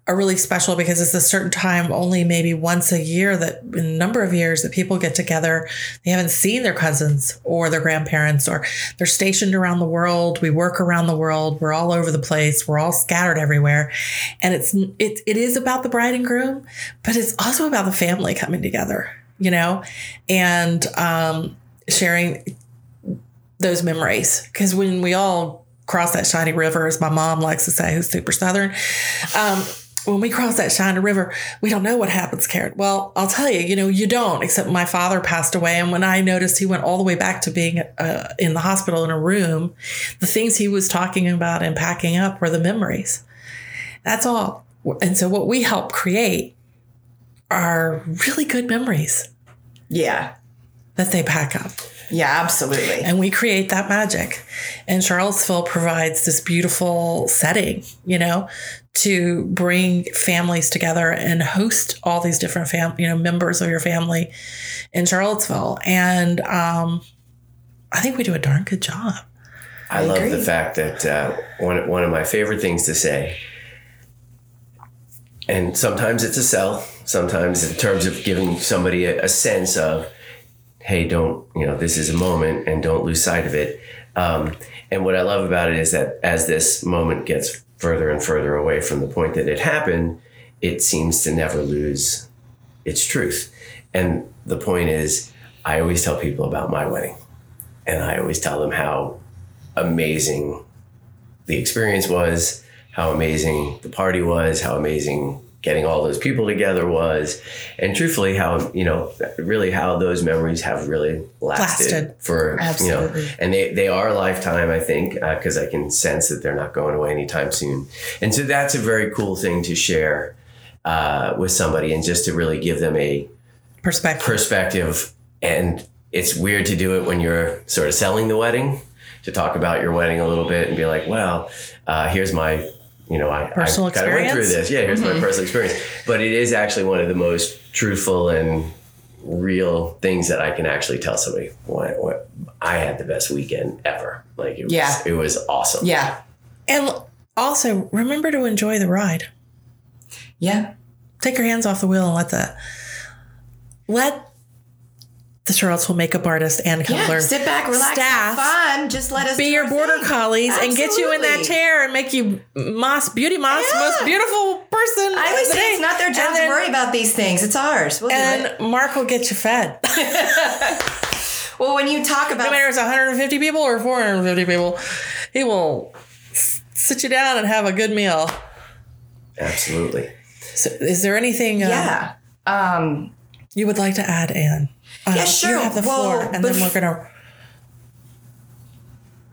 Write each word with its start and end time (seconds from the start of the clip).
are 0.09 0.17
really 0.17 0.37
special 0.37 0.75
because 0.75 1.01
it's 1.03 1.13
a 1.13 1.21
certain 1.21 1.51
time 1.51 1.93
only 1.93 2.25
maybe 2.25 2.55
once 2.55 2.93
a 2.93 3.03
year 3.03 3.37
that 3.37 3.63
in 3.75 3.85
a 3.85 3.97
number 3.97 4.23
of 4.23 4.33
years 4.33 4.63
that 4.63 4.73
people 4.73 4.99
get 4.99 5.15
together. 5.15 5.69
They 6.05 6.11
haven't 6.11 6.31
seen 6.31 6.63
their 6.63 6.73
cousins 6.73 7.39
or 7.45 7.69
their 7.69 7.83
grandparents 7.83 8.49
or 8.49 8.65
they're 8.97 9.07
stationed 9.07 9.55
around 9.55 9.81
the 9.81 9.87
world. 9.87 10.41
We 10.41 10.49
work 10.49 10.81
around 10.81 11.09
the 11.09 11.17
world. 11.17 11.61
We're 11.61 11.75
all 11.75 11.93
over 11.93 12.11
the 12.11 12.19
place. 12.19 12.67
We're 12.67 12.79
all 12.79 12.93
scattered 12.93 13.37
everywhere. 13.39 13.93
And 14.41 14.55
it's 14.55 14.73
it, 14.99 15.21
it 15.27 15.37
is 15.37 15.57
about 15.57 15.83
the 15.83 15.91
bride 15.91 16.15
and 16.15 16.25
groom 16.25 16.67
but 17.05 17.17
it's 17.17 17.35
also 17.39 17.67
about 17.67 17.85
the 17.85 17.93
family 17.93 18.35
coming 18.35 18.63
together 18.63 19.11
you 19.39 19.51
know? 19.51 19.83
And 20.29 20.87
um 20.97 21.57
sharing 21.89 22.57
those 23.59 23.83
memories. 23.83 24.49
Because 24.53 24.75
when 24.75 25.03
we 25.03 25.15
all 25.15 25.67
cross 25.87 26.13
that 26.13 26.27
shiny 26.27 26.53
river 26.53 26.87
as 26.87 27.01
my 27.01 27.09
mom 27.09 27.41
likes 27.41 27.65
to 27.65 27.71
say 27.71 27.95
who's 27.95 28.11
super 28.11 28.31
southern 28.31 28.71
um, 29.35 29.59
when 30.05 30.21
we 30.21 30.29
cross 30.29 30.59
that 30.59 30.71
shiny 30.71 30.99
river 30.99 31.33
we 31.63 31.71
don't 31.71 31.83
know 31.83 31.97
what 31.97 32.11
happens 32.11 32.47
karen. 32.47 32.75
Well 32.77 33.11
i'll 33.17 33.27
tell 33.27 33.51
you 33.51 33.61
you 33.61 33.75
know 33.75 33.89
you 33.89 34.07
don't 34.07 34.43
except 34.43 34.69
my 34.69 34.85
father 34.85 35.21
passed 35.23 35.55
away. 35.55 35.81
And 35.81 35.91
when 35.91 36.05
i 36.05 36.21
noticed 36.21 36.59
he 36.59 36.67
went 36.67 36.85
all 36.85 36.99
the 36.99 37.05
way 37.05 37.15
back 37.15 37.41
to 37.43 37.51
being 37.51 37.81
uh, 37.97 38.35
in 38.39 38.53
the 38.53 38.61
hospital 38.61 39.03
in 39.03 39.09
a 39.11 39.19
room 39.19 39.75
the 40.21 40.27
things 40.27 40.59
he 40.59 40.69
was 40.69 40.89
talking 40.89 41.27
about 41.27 41.63
and 41.63 41.75
packing 41.75 42.19
up 42.19 42.39
were 42.39 42.51
the 42.51 42.61
memories. 42.61 43.25
That's 44.05 44.27
all. 44.27 44.67
And 45.03 45.17
so 45.17 45.29
what 45.29 45.47
we 45.47 45.63
help 45.63 45.93
create 45.93 46.55
are 47.51 48.03
really 48.27 48.45
good 48.45 48.69
memories 48.69 49.29
yeah 49.89 50.35
that 50.97 51.13
they 51.13 51.23
pack 51.23 51.57
up 51.57 51.73
yeah 52.11 52.41
absolutely 52.43 53.03
and 53.03 53.19
we 53.19 53.31
create 53.31 53.69
that 53.71 53.89
magic. 53.89 54.43
And 54.87 55.03
Charlottesville 55.03 55.63
provides 55.63 56.25
this 56.25 56.41
beautiful 56.41 57.29
setting, 57.29 57.85
you 58.05 58.19
know, 58.19 58.49
to 58.95 59.45
bring 59.47 60.05
families 60.15 60.71
together 60.71 61.13
and 61.13 61.43
host 61.43 61.99
all 62.03 62.21
these 62.21 62.39
different 62.39 62.69
fam, 62.69 62.95
you 62.99 63.07
know, 63.07 63.17
members 63.17 63.61
of 63.61 63.69
your 63.69 63.81
family 63.81 64.31
in 64.93 65.07
Charlottesville. 65.07 65.79
And 65.85 66.41
um, 66.41 67.03
I 67.93 68.01
think 68.01 68.17
we 68.17 68.25
do 68.25 68.35
a 68.35 68.39
darn 68.39 68.65
good 68.65 68.83
job. 68.83 69.15
I, 69.91 70.05
love 70.05 70.19
agree. 70.19 70.31
the 70.31 70.43
fact 70.43 70.77
that 70.77 71.07
uh, 71.07 71.37
one 71.61 71.89
one 71.89 72.05
of 72.05 72.11
my 72.11 72.25
favorite 72.25 72.61
things 72.61 72.85
to 72.87 72.95
say 72.95 73.39
and 75.49 75.77
sometimes 75.77 76.23
it's 76.23 76.37
a 76.37 76.43
sell. 76.43 76.87
Sometimes 77.09 77.65
in 77.65 77.75
terms 77.79 78.05
of 78.05 78.23
giving 78.23 78.59
somebody 78.59 79.07
a, 79.07 79.25
a 79.25 79.29
sense 79.29 79.79
of, 79.79 80.07
hey, 80.81 81.09
don't 81.09 81.47
you 81.57 81.65
know 81.65 81.75
this 81.75 81.97
is 81.97 82.11
a 82.11 82.17
moment 82.17 82.69
and 82.69 82.83
don't 82.83 83.03
lose 83.03 83.25
sight 83.25 83.47
of 83.47 83.55
it. 83.55 83.81
Um, 84.15 84.55
and 84.91 85.07
what 85.07 85.17
I 85.17 85.23
love 85.23 85.47
about 85.47 85.71
it 85.71 85.79
is 85.79 85.93
that 85.93 86.21
as 86.23 86.47
this 86.47 86.85
moment 86.85 87.25
gets 87.25 87.65
further 87.79 88.11
and 88.11 88.23
further 88.23 88.57
away 88.57 88.83
from 88.83 89.01
the 89.01 89.07
point 89.07 89.33
that 89.37 89.49
it 89.49 89.59
happened, 89.59 90.21
it 90.61 90.83
seems 90.83 91.23
to 91.23 91.35
never 91.35 91.63
lose 91.63 92.29
its 92.85 93.07
truth. 93.07 93.55
And 93.95 94.31
the 94.45 94.59
point 94.59 94.91
is, 94.91 95.33
I 95.65 95.81
always 95.81 96.05
tell 96.05 96.21
people 96.21 96.45
about 96.45 96.69
my 96.69 96.85
wedding, 96.85 97.17
and 97.87 98.05
I 98.05 98.19
always 98.19 98.39
tell 98.39 98.61
them 98.61 98.73
how 98.73 99.19
amazing 99.77 100.63
the 101.47 101.57
experience 101.57 102.07
was, 102.07 102.63
how 102.93 103.13
amazing 103.13 103.79
the 103.81 103.89
party 103.89 104.21
was, 104.21 104.61
how 104.61 104.77
amazing 104.77 105.41
getting 105.69 105.85
all 105.85 106.03
those 106.03 106.19
people 106.19 106.47
together 106.47 106.85
was, 106.89 107.43
and 107.79 107.95
truthfully, 107.95 108.35
how 108.43 108.71
you 108.73 108.85
know, 108.85 109.13
really 109.37 109.71
how 109.71 109.99
those 109.99 110.23
memories 110.23 110.63
have 110.63 110.89
really 110.89 111.15
lasted, 111.41 111.93
Lasted. 111.93 112.15
for 112.19 112.59
Absolutely. 112.61 113.21
you 113.21 113.27
know, 113.27 113.33
and 113.39 113.53
they 113.53 113.65
they 113.75 113.89
are 113.89 114.09
a 114.09 114.15
lifetime, 114.15 114.71
I 114.71 114.81
think, 114.81 115.15
because 115.15 115.59
I 115.59 115.67
can 115.67 115.91
sense 115.91 116.29
that 116.31 116.43
they're 116.43 116.57
not 116.65 116.73
going 116.73 116.95
away 116.95 117.11
anytime 117.13 117.53
soon, 117.53 117.87
and 118.23 118.35
so 118.35 118.43
that's 118.45 118.75
a 118.75 118.79
very 118.93 119.11
cool 119.11 119.37
thing 119.37 119.63
to 119.65 119.75
share 119.75 120.35
uh, 120.85 121.35
with 121.39 121.53
somebody, 121.53 121.93
and 121.95 122.03
just 122.03 122.25
to 122.25 122.33
really 122.33 122.59
give 122.61 122.81
them 122.81 122.97
a 122.97 123.29
Perspective. 123.83 124.27
perspective 124.27 125.13
and 125.41 125.87
it's 126.11 126.35
weird 126.37 126.67
to 126.67 126.77
do 126.77 126.97
it 126.99 127.07
when 127.07 127.21
you're 127.21 127.63
sort 127.67 127.87
of 127.89 127.95
selling 127.95 128.27
the 128.29 128.37
wedding 128.37 128.81
to 129.23 129.31
talk 129.33 129.57
about 129.57 129.81
your 129.83 129.93
wedding 129.93 130.19
a 130.21 130.27
little 130.27 130.49
bit 130.49 130.67
and 130.69 130.77
be 130.77 130.85
like 130.85 131.07
well 131.07 131.49
uh, 131.87 132.09
here's 132.09 132.33
my 132.33 132.69
you 133.11 133.19
know 133.19 133.31
i, 133.31 133.51
Personal 133.51 133.89
I 133.89 133.93
kind 133.93 134.07
of 134.09 134.15
went 134.15 134.33
through 134.33 134.47
this 134.47 134.71
yeah 134.71 134.81
here's 134.81 135.01
my 135.01 135.09
mm-hmm. 135.09 135.21
personal 135.21 135.45
experience 135.45 135.81
but 136.07 136.21
it 136.21 136.33
is 136.33 136.53
actually 136.53 136.85
one 136.85 137.01
of 137.01 137.09
the 137.09 137.15
most 137.15 137.73
truthful 137.73 138.29
and 138.29 138.71
real 139.25 139.95
things 139.95 140.29
that 140.29 140.41
i 140.41 140.51
can 140.51 140.67
actually 140.67 140.99
tell 140.99 141.17
somebody 141.17 141.51
what, 141.67 142.03
what 142.03 142.29
i 142.63 142.77
had 142.77 142.99
the 142.99 143.05
best 143.05 143.31
weekend 143.31 143.81
ever 143.85 144.25
like 144.37 144.59
it 144.59 144.65
was 144.65 144.73
Yeah. 144.73 145.03
it 145.07 145.13
was 145.13 145.39
awesome 145.49 145.87
Yeah. 145.87 146.23
and 146.67 146.91
also 147.39 147.89
remember 147.93 148.31
to 148.31 148.45
enjoy 148.45 148.79
the 148.79 148.89
ride. 148.89 149.29
Yeah. 150.39 150.75
Take 151.21 151.39
your 151.39 151.47
hands 151.47 151.67
off 151.67 151.81
the 151.81 151.87
wheel 151.87 152.07
and 152.07 152.15
let 152.15 152.31
the 152.31 152.57
let 153.87 154.28
the 155.49 155.55
Charlottesville 155.55 155.97
makeup 155.97 156.27
artist 156.27 156.61
and 156.65 156.81
Yeah. 156.89 156.99
coupler 157.01 157.21
Sit 157.21 157.45
back, 157.45 157.67
relax, 157.67 157.93
staff 157.93 158.39
have 158.39 158.77
fun. 158.81 158.89
Just 158.91 159.11
let 159.11 159.27
us 159.27 159.37
be 159.37 159.47
your 159.47 159.69
border 159.69 159.97
thing. 159.99 160.05
collies 160.07 160.57
and 160.57 160.77
get 160.77 160.97
you 160.97 161.13
in 161.13 161.23
that 161.23 161.43
chair 161.45 161.83
and 161.85 161.93
make 161.93 162.13
you 162.13 162.41
Moss 162.55 163.09
Beauty 163.09 163.37
Moss, 163.39 163.65
Yeah. 163.73 163.81
most 163.81 164.05
beautiful 164.05 164.57
person. 164.71 165.15
I 165.19 165.27
always 165.31 165.49
say 165.49 165.55
day. 165.57 165.61
it's 165.73 165.81
not 165.81 165.99
their 165.99 166.13
job 166.13 166.27
And 166.29 166.37
to 166.37 166.49
worry 166.49 166.69
about 166.69 166.93
these 166.93 167.13
things. 167.13 167.43
It's 167.43 167.57
ours. 167.57 168.01
We'll 168.01 168.11
do 168.11 168.17
it. 168.17 168.57
And 168.61 168.71
Mark 168.71 168.95
will 168.95 169.05
get 169.05 169.31
you 169.31 169.37
fed. 169.37 169.79
Well, 171.59 171.75
when 171.75 171.89
you 171.89 172.05
talk 172.05 172.29
about 172.31 172.39
no 172.39 172.45
about 172.45 172.51
matter 172.53 172.65
if 172.67 172.77
it's 172.77 172.79
150 172.79 173.39
people 173.41 173.61
or 173.61 173.81
450 173.81 174.45
people, 174.45 174.79
he 175.33 175.43
will 175.43 175.93
sit 176.33 177.03
you 177.03 177.09
down 177.09 177.37
and 177.37 177.49
have 177.49 177.65
a 177.67 177.73
good 177.73 177.91
meal. 177.91 178.31
absolutely 179.41 180.09
So 180.55 180.71
is 180.81 181.03
there 181.03 181.17
anything 181.17 181.65
uh, 181.65 181.69
yeah, 181.69 182.13
um, 182.47 183.13
you 183.57 183.67
would 183.67 183.77
like 183.77 183.95
to 183.97 184.09
add, 184.09 184.31
Anne? 184.31 184.69
Uh, 185.09 185.15
Yeah, 185.17 185.25
sure. 185.25 185.51
You 185.51 185.59
have 185.61 185.75
the 185.75 185.83
Well, 185.83 186.03
floor, 186.21 186.31
and 186.35 186.45
then 186.45 186.61
we're 186.61 186.73
gonna 186.73 187.07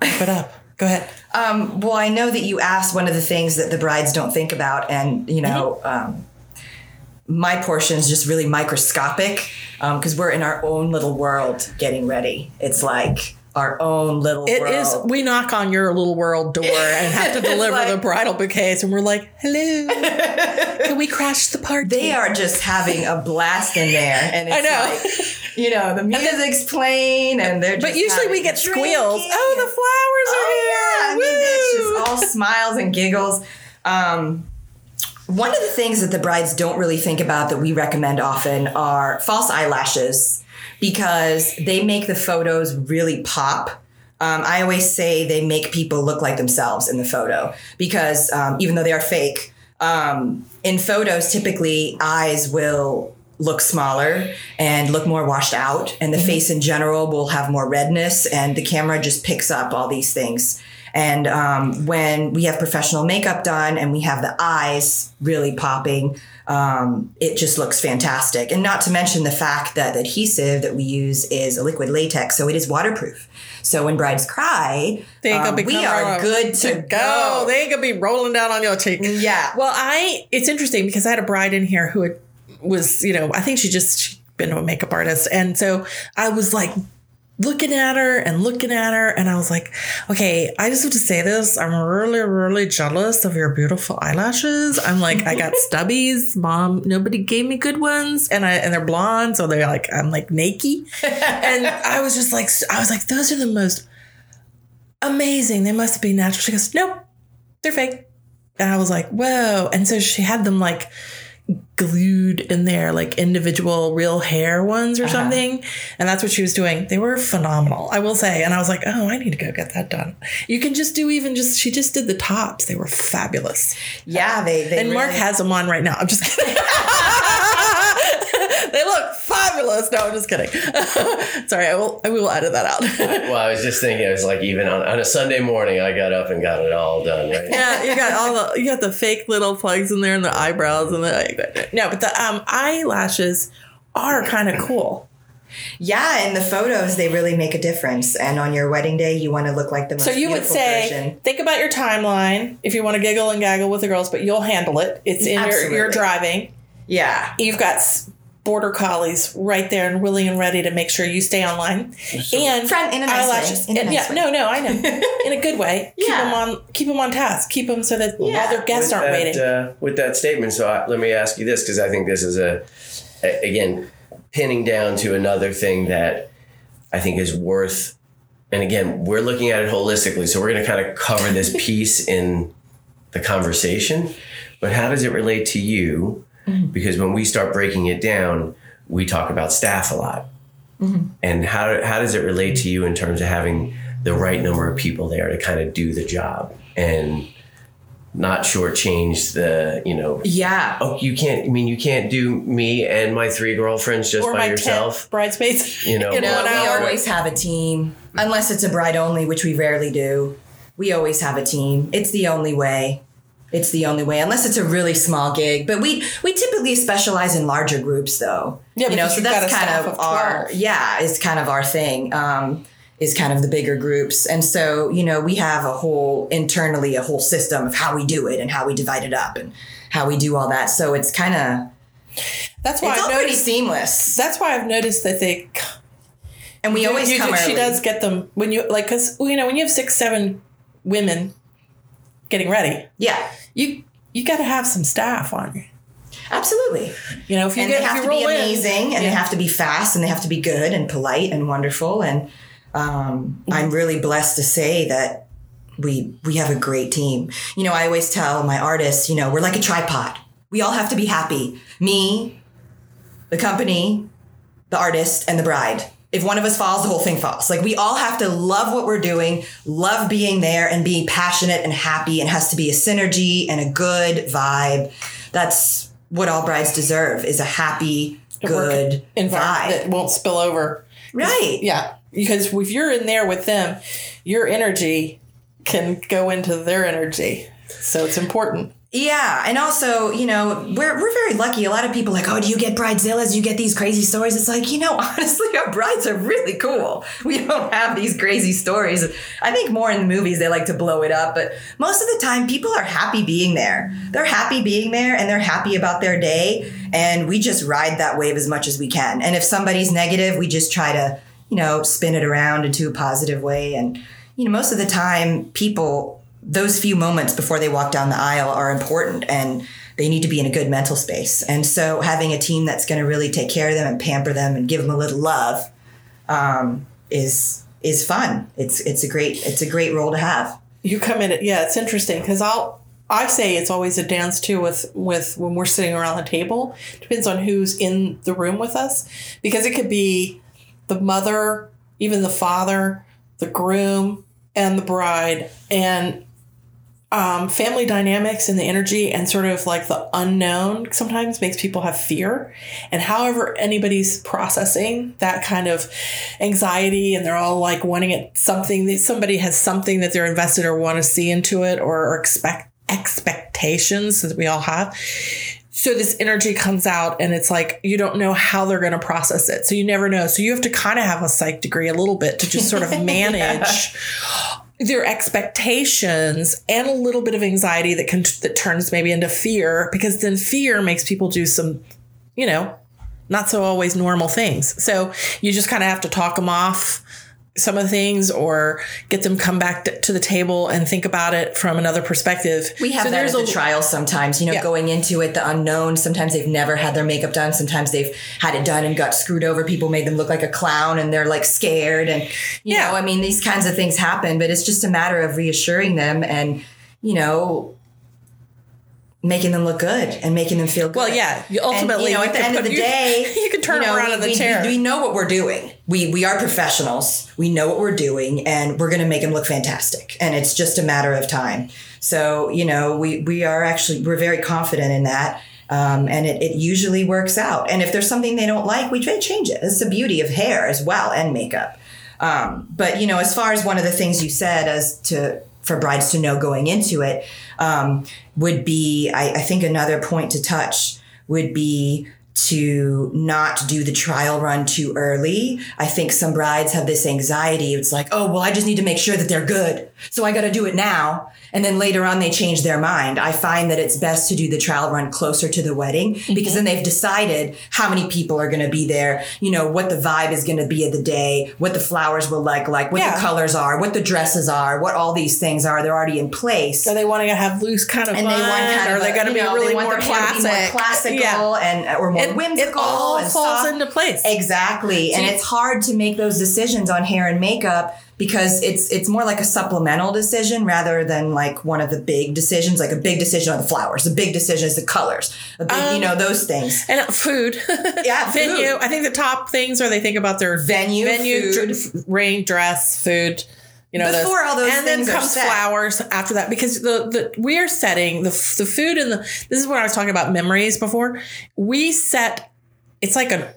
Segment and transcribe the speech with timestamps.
[0.02, 0.54] wrap it up.
[0.78, 1.10] Go ahead.
[1.34, 4.32] Um, well, I know that you asked one of the things that the brides don't
[4.32, 6.10] think about, and you know, Mm-hmm.
[6.16, 6.26] um,
[7.28, 9.50] my portion is just really microscopic
[9.80, 12.52] because we're in our own little world getting ready.
[12.60, 14.46] It's like our own little.
[14.48, 14.74] It world.
[14.76, 14.96] is.
[15.06, 18.92] We knock on your little world door and have to deliver the bridal bouquets, and
[18.92, 19.88] we're like, "Hello,
[20.86, 24.58] can we crash the party?" They are just having a blast in there, and it's
[24.58, 24.94] I know.
[24.94, 27.78] like, you know, the music's playing, and they're.
[27.78, 29.22] Just but usually we get squeals.
[29.24, 31.06] Oh, the flowers are Oh, yeah.
[31.06, 31.18] I here!
[31.18, 33.46] mean, it's just all smiles and giggles.
[33.86, 34.46] Um,
[35.28, 38.68] one of the things that the brides don't really think about that we recommend often
[38.68, 40.44] are false eyelashes
[40.80, 43.70] because they make the photos really pop.
[44.22, 48.58] Um, I always say they make people look like themselves in the photo because um,
[48.60, 55.06] even though they are fake, um, in photos, typically eyes will look smaller and look
[55.06, 59.02] more washed out, and the face in general will have more redness, and the camera
[59.02, 60.64] just picks up all these things.
[60.96, 66.18] And um, when we have professional makeup done and we have the eyes really popping,
[66.48, 68.50] um, it just looks fantastic.
[68.50, 71.90] And not to mention the fact that the adhesive that we use is a liquid
[71.90, 73.28] latex, so it is waterproof.
[73.62, 77.44] So when brides cry, They ain't gonna um, we are good to, go.
[77.46, 79.02] They ain't gonna be rolling down on your cheek.
[79.04, 79.52] Yeah.
[79.58, 82.20] Well, I it's interesting because I had a bride in here who had,
[82.62, 85.86] was you know I think she just she'd been to a makeup artist, and so
[86.16, 86.72] I was like
[87.38, 89.74] looking at her and looking at her, and I was like,
[90.10, 91.58] okay, I just have to say this.
[91.58, 94.80] I'm really really jealous of your beautiful eyelashes.
[94.80, 96.82] I'm like I got stubbies, mom.
[96.86, 100.32] Nobody gave me good ones, and I and they're blonde, so they're like I'm like
[100.32, 103.88] naked, and I was just like I was like those are the most
[105.02, 105.64] amazing.
[105.64, 106.42] They must be natural.
[106.42, 106.98] She goes, nope,
[107.62, 108.08] they're fake.
[108.58, 109.70] And I was like, whoa.
[109.72, 110.90] And so she had them like
[111.76, 115.14] glued in there, like individual real hair ones or uh-huh.
[115.14, 115.64] something.
[116.00, 116.88] And that's what she was doing.
[116.88, 118.44] They were phenomenal, I will say.
[118.44, 120.16] And I was like, oh, I need to go get that done.
[120.48, 122.66] You can just do even just, she just did the tops.
[122.66, 123.76] They were fabulous.
[124.06, 125.96] Yeah, they, they And Mark has them on right now.
[125.96, 126.56] I'm just kidding.
[128.72, 129.16] they look
[129.56, 129.92] fabulous.
[129.92, 130.48] No, I'm just kidding.
[131.48, 132.82] Sorry, I will, I will edit that out.
[133.30, 135.92] well i was just thinking it was like even on, on a sunday morning i
[135.96, 138.82] got up and got it all done right yeah, you got all the you got
[138.82, 142.42] the fake little plugs in there and the eyebrows and the no, but the um,
[142.48, 143.52] eyelashes
[143.94, 145.10] are kind of cool.
[145.80, 148.16] Yeah, in the photos, they really make a difference.
[148.16, 150.42] And on your wedding day, you want to look like the most So you would
[150.42, 151.20] beautiful say, version.
[151.22, 154.24] think about your timeline if you want to giggle and gaggle with the girls, but
[154.24, 155.02] you'll handle it.
[155.06, 156.54] It's in your, your driving.
[156.88, 157.34] Yeah.
[157.40, 158.10] You've got s-
[158.46, 161.94] border collies right there and willing and ready to make sure you stay online.
[162.14, 163.34] and Friend- in a nice way.
[163.36, 163.68] eyelashes.
[163.68, 164.16] In a And nice yeah, way.
[164.16, 165.02] no, no, I know.
[165.26, 165.94] In a good way.
[166.00, 166.24] Keep Yeah.
[166.24, 166.62] them on.
[166.74, 167.50] Keep them on task.
[167.50, 168.44] Keep them so that Yeah.
[168.44, 169.42] all their guests with aren't that, waiting.
[169.42, 172.24] Uh, with that statement, so I, let me ask you this because I think this
[172.24, 172.62] is a,
[173.24, 173.90] a again
[174.32, 176.30] pinning down to another thing that
[176.94, 177.96] I think is worth.
[178.52, 181.52] And again, we're looking at it holistically, so we're going to kind of cover this
[181.66, 182.54] piece in
[183.12, 184.14] the conversation,
[184.62, 186.25] but how does it relate to you?
[186.48, 186.68] Mm-hmm.
[186.68, 188.56] Because when we start breaking it down,
[188.88, 190.28] we talk about staff a lot.
[190.82, 191.08] Mm-hmm.
[191.24, 194.68] And how, how does it relate to you in terms of having the right number
[194.72, 197.28] of people there to kind of do the job and
[198.14, 200.78] not shortchange the, you know, Yeah.
[200.80, 204.32] oh, you can't, I mean, you can't do me and my three girlfriends just or
[204.34, 205.10] by my yourself.
[205.10, 206.80] bridesmaids You know, in No, one we hour.
[206.80, 210.38] always have a team, unless it's a bride only, which we rarely do.
[210.78, 211.90] We always have a team.
[211.94, 213.02] It's the only way.
[213.52, 215.66] It's the only way, unless it's a really small gig.
[215.68, 218.60] But we we typically specialize in larger groups, though.
[218.76, 222.14] Yeah, you know, so that's kind of, of our yeah, is kind of our thing.
[222.14, 222.66] Um,
[222.98, 226.96] is kind of the bigger groups, and so you know we have a whole internally
[226.96, 229.52] a whole system of how we do it and how we divide it up and
[229.90, 230.66] how we do all that.
[230.68, 231.70] So it's kind of
[232.64, 233.46] That's why it's I've pretty noticed.
[233.46, 235.50] seamless, That's why I've noticed that they.
[236.64, 237.56] and we always you- She early.
[237.56, 240.42] does get them when you like because you know when you have six seven
[240.86, 241.34] women
[242.30, 245.64] getting ready, yeah, you you got to have some staff on you.
[246.32, 246.94] absolutely.
[247.28, 249.10] You know if you and get they have to be roll in- amazing and they
[249.10, 252.30] have to be fast and they have to be good and polite and wonderful and
[252.74, 255.28] um, i'm really blessed to say that
[255.78, 257.30] we we have a great team.
[257.58, 260.18] You know i always tell my artists you know we're like a tripod.
[260.52, 261.60] We all have to be happy.
[261.80, 262.40] Me
[263.30, 264.10] the company
[264.70, 267.62] the artist and the bride if one of us falls the whole thing falls like
[267.62, 271.74] we all have to love what we're doing love being there and be passionate and
[271.74, 274.92] happy and has to be a synergy and a good vibe
[275.32, 280.86] that's what all brides deserve is a happy good vibe that won't spill over.
[281.14, 283.82] right Yeah, because if you're in there with them,
[284.24, 285.20] your energy
[285.64, 287.48] can go into their energy.
[287.68, 288.74] So it's important.
[288.96, 291.66] Yeah, and also, you know, we're we're very lucky.
[291.66, 293.36] A lot of people like, oh, do you get bridezillas?
[293.36, 294.38] You get these crazy stories?
[294.38, 297.04] It's like, you know, honestly, our brides are really cool.
[297.26, 299.04] We don't have these crazy stories.
[299.42, 302.08] I think more in the movies they like to blow it up, but most of
[302.08, 303.94] the time, people are happy being there.
[304.12, 306.72] They're happy being there, and they're happy about their day.
[306.94, 309.22] And we just ride that wave as much as we can.
[309.22, 311.20] And if somebody's negative, we just try to,
[311.50, 313.76] you know, spin it around into a positive way.
[313.76, 314.02] And
[314.38, 318.18] you know, most of the time, people those few moments before they walk down the
[318.18, 319.68] aisle are important and
[319.98, 321.42] they need to be in a good mental space.
[321.44, 324.34] And so having a team that's going to really take care of them and pamper
[324.34, 325.64] them and give them a little love
[326.30, 328.50] um, is is fun.
[328.58, 330.60] It's it's a great it's a great role to have.
[330.86, 332.80] you come in yeah it's interesting because i'll
[333.10, 336.76] i say it's always a dance too with with when we're sitting around the table
[337.02, 339.10] depends on who's in the room with us
[339.42, 340.42] because it could be
[340.88, 341.70] the mother
[342.00, 343.04] even the father
[343.40, 344.24] the groom
[344.56, 346.25] and the bride and
[347.12, 351.82] um, family dynamics and the energy and sort of like the unknown sometimes makes people
[351.84, 352.54] have fear.
[352.92, 355.90] And however anybody's processing that kind of
[356.40, 360.66] anxiety and they're all like wanting it something that somebody has something that they're invested
[360.66, 364.96] or want to see into it or, or expect expectations that we all have.
[365.72, 369.00] So this energy comes out and it's like you don't know how they're going to
[369.00, 369.66] process it.
[369.66, 370.28] So you never know.
[370.28, 372.70] So you have to kind of have a psych degree a little bit to just
[372.70, 373.94] sort of manage
[374.80, 379.90] their expectations and a little bit of anxiety that can that turns maybe into fear
[379.92, 381.82] because then fear makes people do some
[382.36, 382.76] you know
[383.30, 384.82] not so always normal things.
[384.84, 385.12] So
[385.42, 387.04] you just kind of have to talk them off
[387.58, 391.34] some of the things or get them come back to the table and think about
[391.34, 394.52] it from another perspective We have so that at there's the trial sometimes, you know,
[394.54, 394.62] Yeah.
[394.64, 395.96] going into it, the unknown.
[395.96, 397.54] Sometimes they've never had their makeup done.
[397.54, 399.64] Sometimes they've had it done and got screwed over.
[399.64, 402.10] People made them look like a clown and they're like scared.
[402.10, 402.24] And,
[402.64, 402.90] you Yeah.
[402.92, 405.96] know, I mean, these kinds of things happen, but it's just a matter of reassuring
[405.96, 406.62] them and,
[407.02, 407.75] you know,
[409.28, 410.96] making them look good and making them feel good.
[410.98, 413.50] well yeah you- And, ultimately you know, at the end of the you- day, you
[413.50, 415.72] can turn you know, around we, in the we- chair We know what we're doing.
[415.88, 417.32] We we are professionals.
[417.38, 420.18] We know what we're doing, and we're going to make them look fantastic.
[420.22, 421.70] And it's just a matter of time.
[422.00, 425.42] So you know, we we are actually we're very confident in that.
[425.68, 427.72] Um, and it, it usually works out.
[427.72, 429.60] And if there's something they don't like, we try to change it.
[429.64, 431.80] It's the beauty of hair as well and makeup.
[432.20, 435.42] Um, but you know, as far as one of the things you said as to
[435.66, 437.26] for brides to know going into it
[437.60, 438.06] um,
[438.38, 443.94] would be, I, I think another point to touch would be to not do the
[443.94, 445.60] trial run too early.
[445.78, 447.74] I think some brides have this anxiety.
[447.74, 449.90] It's like, oh, well, I just need to make sure that they're good.
[450.12, 451.32] So I got to do it now.
[451.54, 453.18] And then later on, they change their mind.
[453.18, 456.28] I find that it's best to do the trial run closer to the wedding because
[456.36, 456.56] mm-hmm.
[456.56, 459.96] then they've decided how many people are going to be there, you know, what the
[459.96, 463.00] vibe is going to be of the day, what the flowers will like, like what
[463.00, 463.16] Yeah.
[463.16, 465.82] the colors are, what the dresses are, what all these things are.
[465.82, 468.48] They're already in place So they want to have loose kind of and fun, they
[468.48, 470.28] want kind or of are they a- going to be know, really more their hair
[470.34, 472.72] to classic more classical yeah and or more it, whimsical.
[472.72, 473.70] it all and falls soft.
[473.70, 474.22] into place.
[474.26, 475.14] Exactly.
[475.14, 479.10] And See- it's hard to make those decisions on hair and makeup because it's it's
[479.10, 482.96] more like a supplemental decision rather than like one of the big decisions, like a
[482.96, 484.08] big decision on the flowers.
[484.08, 485.36] A big decision is the colors.
[485.60, 486.86] A big, you Um, know, those things.
[486.88, 487.62] And food.
[488.06, 488.76] Yeah, venue.
[488.80, 491.68] I think the top things are they think about their Venue, venue, food.
[491.76, 493.44] dr- rain, dress, food.
[493.92, 497.34] You know, Before all those and then are comes flowers after that because the the
[497.38, 499.18] we're setting the the food and the
[499.50, 501.22] this is what I was talking about memories before.
[501.56, 502.52] We set
[503.02, 503.54] it's like a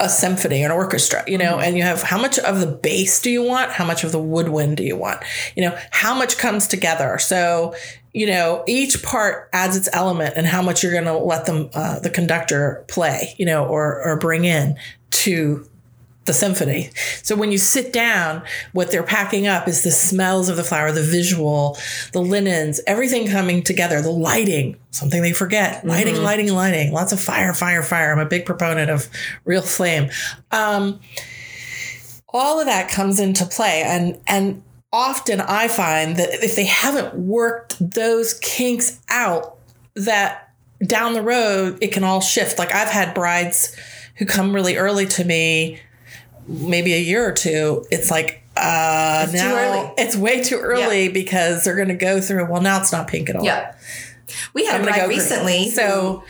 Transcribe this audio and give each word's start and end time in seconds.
a 0.00 0.08
symphony, 0.08 0.62
or 0.62 0.66
an 0.66 0.72
orchestra, 0.72 1.22
you 1.26 1.38
know, 1.38 1.58
and 1.58 1.76
you 1.76 1.82
have 1.82 2.02
how 2.02 2.20
much 2.20 2.38
of 2.40 2.60
the 2.60 2.66
bass 2.66 3.20
do 3.22 3.30
you 3.30 3.42
want? 3.42 3.70
How 3.70 3.84
much 3.84 4.02
of 4.02 4.10
the 4.10 4.18
woodwind 4.20 4.76
do 4.76 4.82
you 4.82 4.96
want? 4.96 5.22
You 5.56 5.62
know, 5.68 5.78
how 5.90 6.14
much 6.14 6.36
comes 6.36 6.66
together? 6.66 7.18
So, 7.18 7.74
you 8.12 8.26
know, 8.26 8.64
each 8.66 9.02
part 9.02 9.48
adds 9.52 9.76
its 9.76 9.88
element 9.92 10.34
and 10.36 10.46
how 10.46 10.62
much 10.62 10.82
you're 10.82 10.92
going 10.92 11.04
to 11.04 11.16
let 11.16 11.46
them, 11.46 11.70
uh, 11.74 12.00
the 12.00 12.10
conductor 12.10 12.84
play, 12.88 13.34
you 13.38 13.46
know, 13.46 13.66
or, 13.66 14.02
or 14.02 14.18
bring 14.18 14.44
in 14.44 14.76
to 15.10 15.68
the 16.24 16.32
symphony. 16.32 16.90
So 17.22 17.36
when 17.36 17.52
you 17.52 17.58
sit 17.58 17.92
down, 17.92 18.42
what 18.72 18.90
they're 18.90 19.02
packing 19.02 19.46
up 19.46 19.68
is 19.68 19.82
the 19.82 19.90
smells 19.90 20.48
of 20.48 20.56
the 20.56 20.64
flower, 20.64 20.90
the 20.92 21.02
visual, 21.02 21.76
the 22.12 22.20
linens, 22.22 22.80
everything 22.86 23.28
coming 23.28 23.62
together, 23.62 24.00
the 24.00 24.10
lighting, 24.10 24.76
something 24.90 25.20
they 25.20 25.32
forget. 25.32 25.84
Lighting, 25.84 26.22
lighting, 26.22 26.52
lighting. 26.52 26.92
Lots 26.92 27.12
of 27.12 27.20
fire, 27.20 27.52
fire, 27.52 27.82
fire. 27.82 28.12
I'm 28.12 28.18
a 28.18 28.26
big 28.26 28.46
proponent 28.46 28.90
of 28.90 29.08
real 29.44 29.62
flame. 29.62 30.10
Um, 30.50 31.00
all 32.34 32.58
of 32.58 32.66
that 32.66 32.90
comes 32.90 33.20
into 33.20 33.46
play 33.46 33.82
and 33.86 34.20
and 34.26 34.62
often 34.92 35.40
I 35.40 35.68
find 35.68 36.16
that 36.16 36.42
if 36.42 36.56
they 36.56 36.64
haven't 36.64 37.14
worked 37.14 37.76
those 37.78 38.34
kinks 38.40 39.00
out 39.08 39.56
that 39.94 40.52
down 40.84 41.14
the 41.14 41.22
road 41.22 41.78
it 41.80 41.92
can 41.92 42.02
all 42.02 42.20
shift. 42.20 42.58
Like 42.58 42.74
I've 42.74 42.88
had 42.88 43.14
brides 43.14 43.76
who 44.16 44.26
come 44.26 44.52
really 44.52 44.76
early 44.76 45.06
to 45.06 45.24
me 45.24 45.80
maybe 46.46 46.94
a 46.94 46.98
year 47.00 47.26
or 47.26 47.32
two, 47.32 47.84
it's 47.90 48.10
like 48.10 48.42
uh 48.56 49.26
too 49.26 49.32
now 49.32 49.94
it's 49.98 50.14
way 50.14 50.40
too 50.42 50.56
early 50.56 51.08
because 51.08 51.64
they're 51.64 51.74
going 51.74 51.88
to 51.88 51.94
go 51.94 52.20
through 52.20 52.48
well 52.48 52.62
now 52.62 52.80
it's 52.80 52.92
not 52.92 53.08
pink 53.08 53.28
at 53.28 53.36
all. 53.36 53.44
Yeah. 53.44 53.74
We 54.52 54.64
had 54.66 54.76
I'm 54.76 54.82
a 54.82 54.84
gonna 54.86 54.96
go 54.96 55.06
green. 55.06 55.18
recently 55.18 55.70
So 55.70 56.22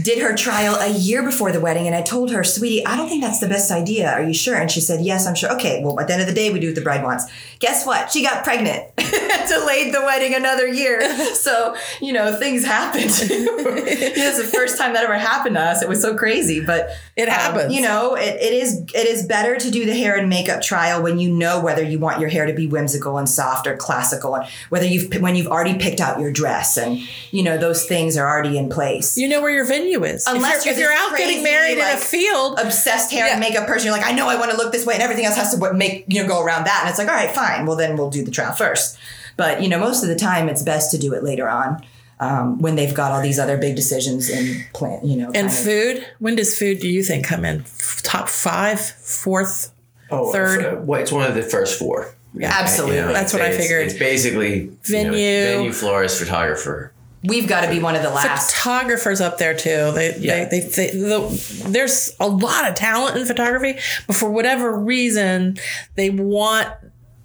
did 0.00 0.20
her 0.22 0.34
trial 0.34 0.76
a 0.76 0.88
year 0.88 1.22
before 1.22 1.52
the 1.52 1.60
wedding, 1.60 1.86
and 1.86 1.94
I 1.96 2.02
told 2.02 2.30
her, 2.30 2.44
sweetie, 2.44 2.86
I 2.86 2.96
don't 2.96 3.08
think 3.08 3.22
that's 3.22 3.40
the 3.40 3.48
best 3.48 3.70
idea. 3.70 4.10
Are 4.10 4.22
you 4.22 4.32
sure? 4.34 4.56
And 4.56 4.70
she 4.70 4.80
said, 4.80 5.00
yes, 5.04 5.26
I'm 5.26 5.34
sure. 5.34 5.52
Okay, 5.54 5.82
well, 5.84 5.98
at 6.00 6.06
the 6.06 6.12
end 6.14 6.22
of 6.22 6.28
the 6.28 6.34
day, 6.34 6.52
we 6.52 6.60
do 6.60 6.68
what 6.68 6.74
the 6.76 6.80
bride 6.80 7.02
wants. 7.02 7.26
Guess 7.58 7.86
what? 7.86 8.10
She 8.10 8.22
got 8.22 8.44
pregnant. 8.44 8.84
Delayed 8.96 9.92
the 9.92 10.00
wedding 10.04 10.34
another 10.34 10.66
year. 10.66 11.00
So, 11.42 11.74
you 12.00 12.12
know, 12.12 12.36
things 12.36 12.64
happened. 12.64 13.04
it's 13.06 14.38
the 14.38 14.44
first 14.44 14.78
time 14.78 14.92
that 14.92 15.02
ever 15.02 15.18
happened 15.18 15.56
to 15.56 15.60
us. 15.60 15.82
It 15.82 15.88
was 15.88 16.00
so 16.00 16.16
crazy, 16.16 16.64
but 16.64 16.90
It 17.16 17.28
um, 17.28 17.34
happens. 17.34 17.74
you 17.74 17.80
know, 17.80 18.14
it, 18.14 18.36
it 18.40 18.52
is 18.52 18.80
it 18.94 19.06
is 19.06 19.26
better 19.26 19.56
to 19.56 19.70
do 19.70 19.84
the 19.86 19.94
hair 19.94 20.16
and 20.16 20.28
makeup 20.28 20.62
trial 20.62 21.02
when 21.02 21.18
you 21.18 21.32
know 21.32 21.60
whether 21.60 21.82
you 21.82 21.98
want 21.98 22.20
your 22.20 22.28
hair 22.28 22.46
to 22.46 22.52
be 22.52 22.66
whimsical 22.68 23.18
and 23.18 23.28
soft 23.28 23.66
or 23.66 23.76
classical, 23.76 24.36
and 24.36 24.46
whether 24.68 24.86
you've 24.86 25.20
when 25.20 25.34
you've 25.34 25.48
already 25.48 25.76
picked 25.78 26.00
out 26.00 26.20
your 26.20 26.30
dress, 26.32 26.76
and 26.76 27.00
you 27.32 27.42
know 27.42 27.58
those 27.58 27.84
things 27.86 28.16
are 28.16 28.28
already 28.28 28.56
in 28.56 28.68
place. 28.68 29.16
you 29.18 29.26
know 29.28 29.40
where 29.40 29.50
your 29.50 29.66
venue 29.82 30.04
is. 30.04 30.26
Unless 30.26 30.66
if 30.66 30.78
you're, 30.78 30.78
you're 30.78 30.92
if 30.92 30.98
you're 30.98 31.08
this 31.10 31.12
out 31.12 31.16
getting 31.18 31.42
crazy, 31.42 31.42
married 31.42 31.78
in 31.78 31.84
a 31.84 31.96
field, 31.96 32.58
obsessed 32.58 33.10
hair 33.12 33.26
Yeah. 33.26 33.32
and 33.32 33.40
makeup 33.40 33.66
person. 33.66 33.86
You're 33.86 33.96
like, 33.96 34.06
I 34.06 34.12
know 34.12 34.28
I 34.28 34.36
want 34.36 34.50
to 34.50 34.56
look 34.56 34.72
this 34.72 34.86
way, 34.86 34.94
and 34.94 35.02
everything 35.02 35.24
else 35.24 35.36
has 35.36 35.54
to 35.54 35.72
make 35.74 36.04
you 36.08 36.22
know 36.22 36.28
go 36.28 36.42
around 36.42 36.64
that. 36.64 36.80
And 36.82 36.90
it's 36.90 36.98
like, 36.98 37.08
all 37.08 37.14
right, 37.14 37.34
fine. 37.34 37.66
Well, 37.66 37.76
then 37.76 37.96
we'll 37.96 38.10
do 38.10 38.24
the 38.24 38.30
trial 38.30 38.52
first. 38.52 38.98
But 39.36 39.62
you 39.62 39.68
know, 39.68 39.78
most 39.78 40.02
of 40.02 40.08
the 40.08 40.16
time, 40.16 40.48
it's 40.48 40.62
best 40.62 40.90
to 40.92 40.98
do 40.98 41.12
it 41.14 41.22
later 41.24 41.48
on 41.48 41.82
um, 42.20 42.58
when 42.60 42.76
they've 42.76 42.94
got 42.94 43.12
all 43.12 43.22
these 43.22 43.38
other 43.38 43.56
big 43.58 43.76
decisions 43.76 44.28
in 44.28 44.64
plan. 44.74 45.00
You 45.06 45.16
know, 45.16 45.26
And 45.26 45.34
kind 45.34 45.46
of- 45.48 45.58
food? 45.58 46.06
When 46.18 46.36
does 46.36 46.56
food 46.58 46.80
do 46.80 46.88
you 46.88 47.02
think 47.02 47.26
come 47.26 47.44
in? 47.44 47.60
F- 47.62 48.00
Top 48.02 48.28
five, 48.28 48.80
fourth? 48.80 49.72
Oh, 50.10 50.30
Third. 50.30 50.64
uh, 50.64 50.80
well, 50.82 51.00
it's 51.00 51.10
one 51.10 51.26
of 51.26 51.34
the 51.34 51.42
first 51.42 51.78
four. 51.78 52.14
Yeah, 52.34 52.50
Absolutely. 52.54 53.12
That's 53.12 53.32
what 53.32 53.40
I 53.42 53.46
it's- 53.46 53.62
figured. 53.62 53.86
It's 53.88 53.98
basically 53.98 54.60
you 54.60 54.66
know, 54.66 54.76
Venue. 54.84 55.44
venue, 55.56 55.72
florist, 55.72 56.18
photographer. 56.18 56.92
We've 57.24 57.46
got 57.48 57.62
to 57.62 57.70
be 57.70 57.78
one 57.80 57.94
of 57.96 58.02
the 58.02 58.10
last. 58.10 58.54
Photographers 58.54 59.20
up 59.20 59.38
there 59.38 59.54
too. 59.54 59.92
They, 59.92 60.16
Yeah. 60.18 60.44
they, 60.46 60.60
they, 60.60 60.66
they 60.68 60.98
the, 60.98 61.64
there's 61.68 62.14
a 62.20 62.26
lot 62.28 62.68
of 62.68 62.74
talent 62.74 63.16
in 63.16 63.26
photography, 63.26 63.78
but 64.06 64.16
for 64.16 64.30
whatever 64.30 64.72
reason, 64.78 65.58
they 65.94 66.10
want 66.10 66.68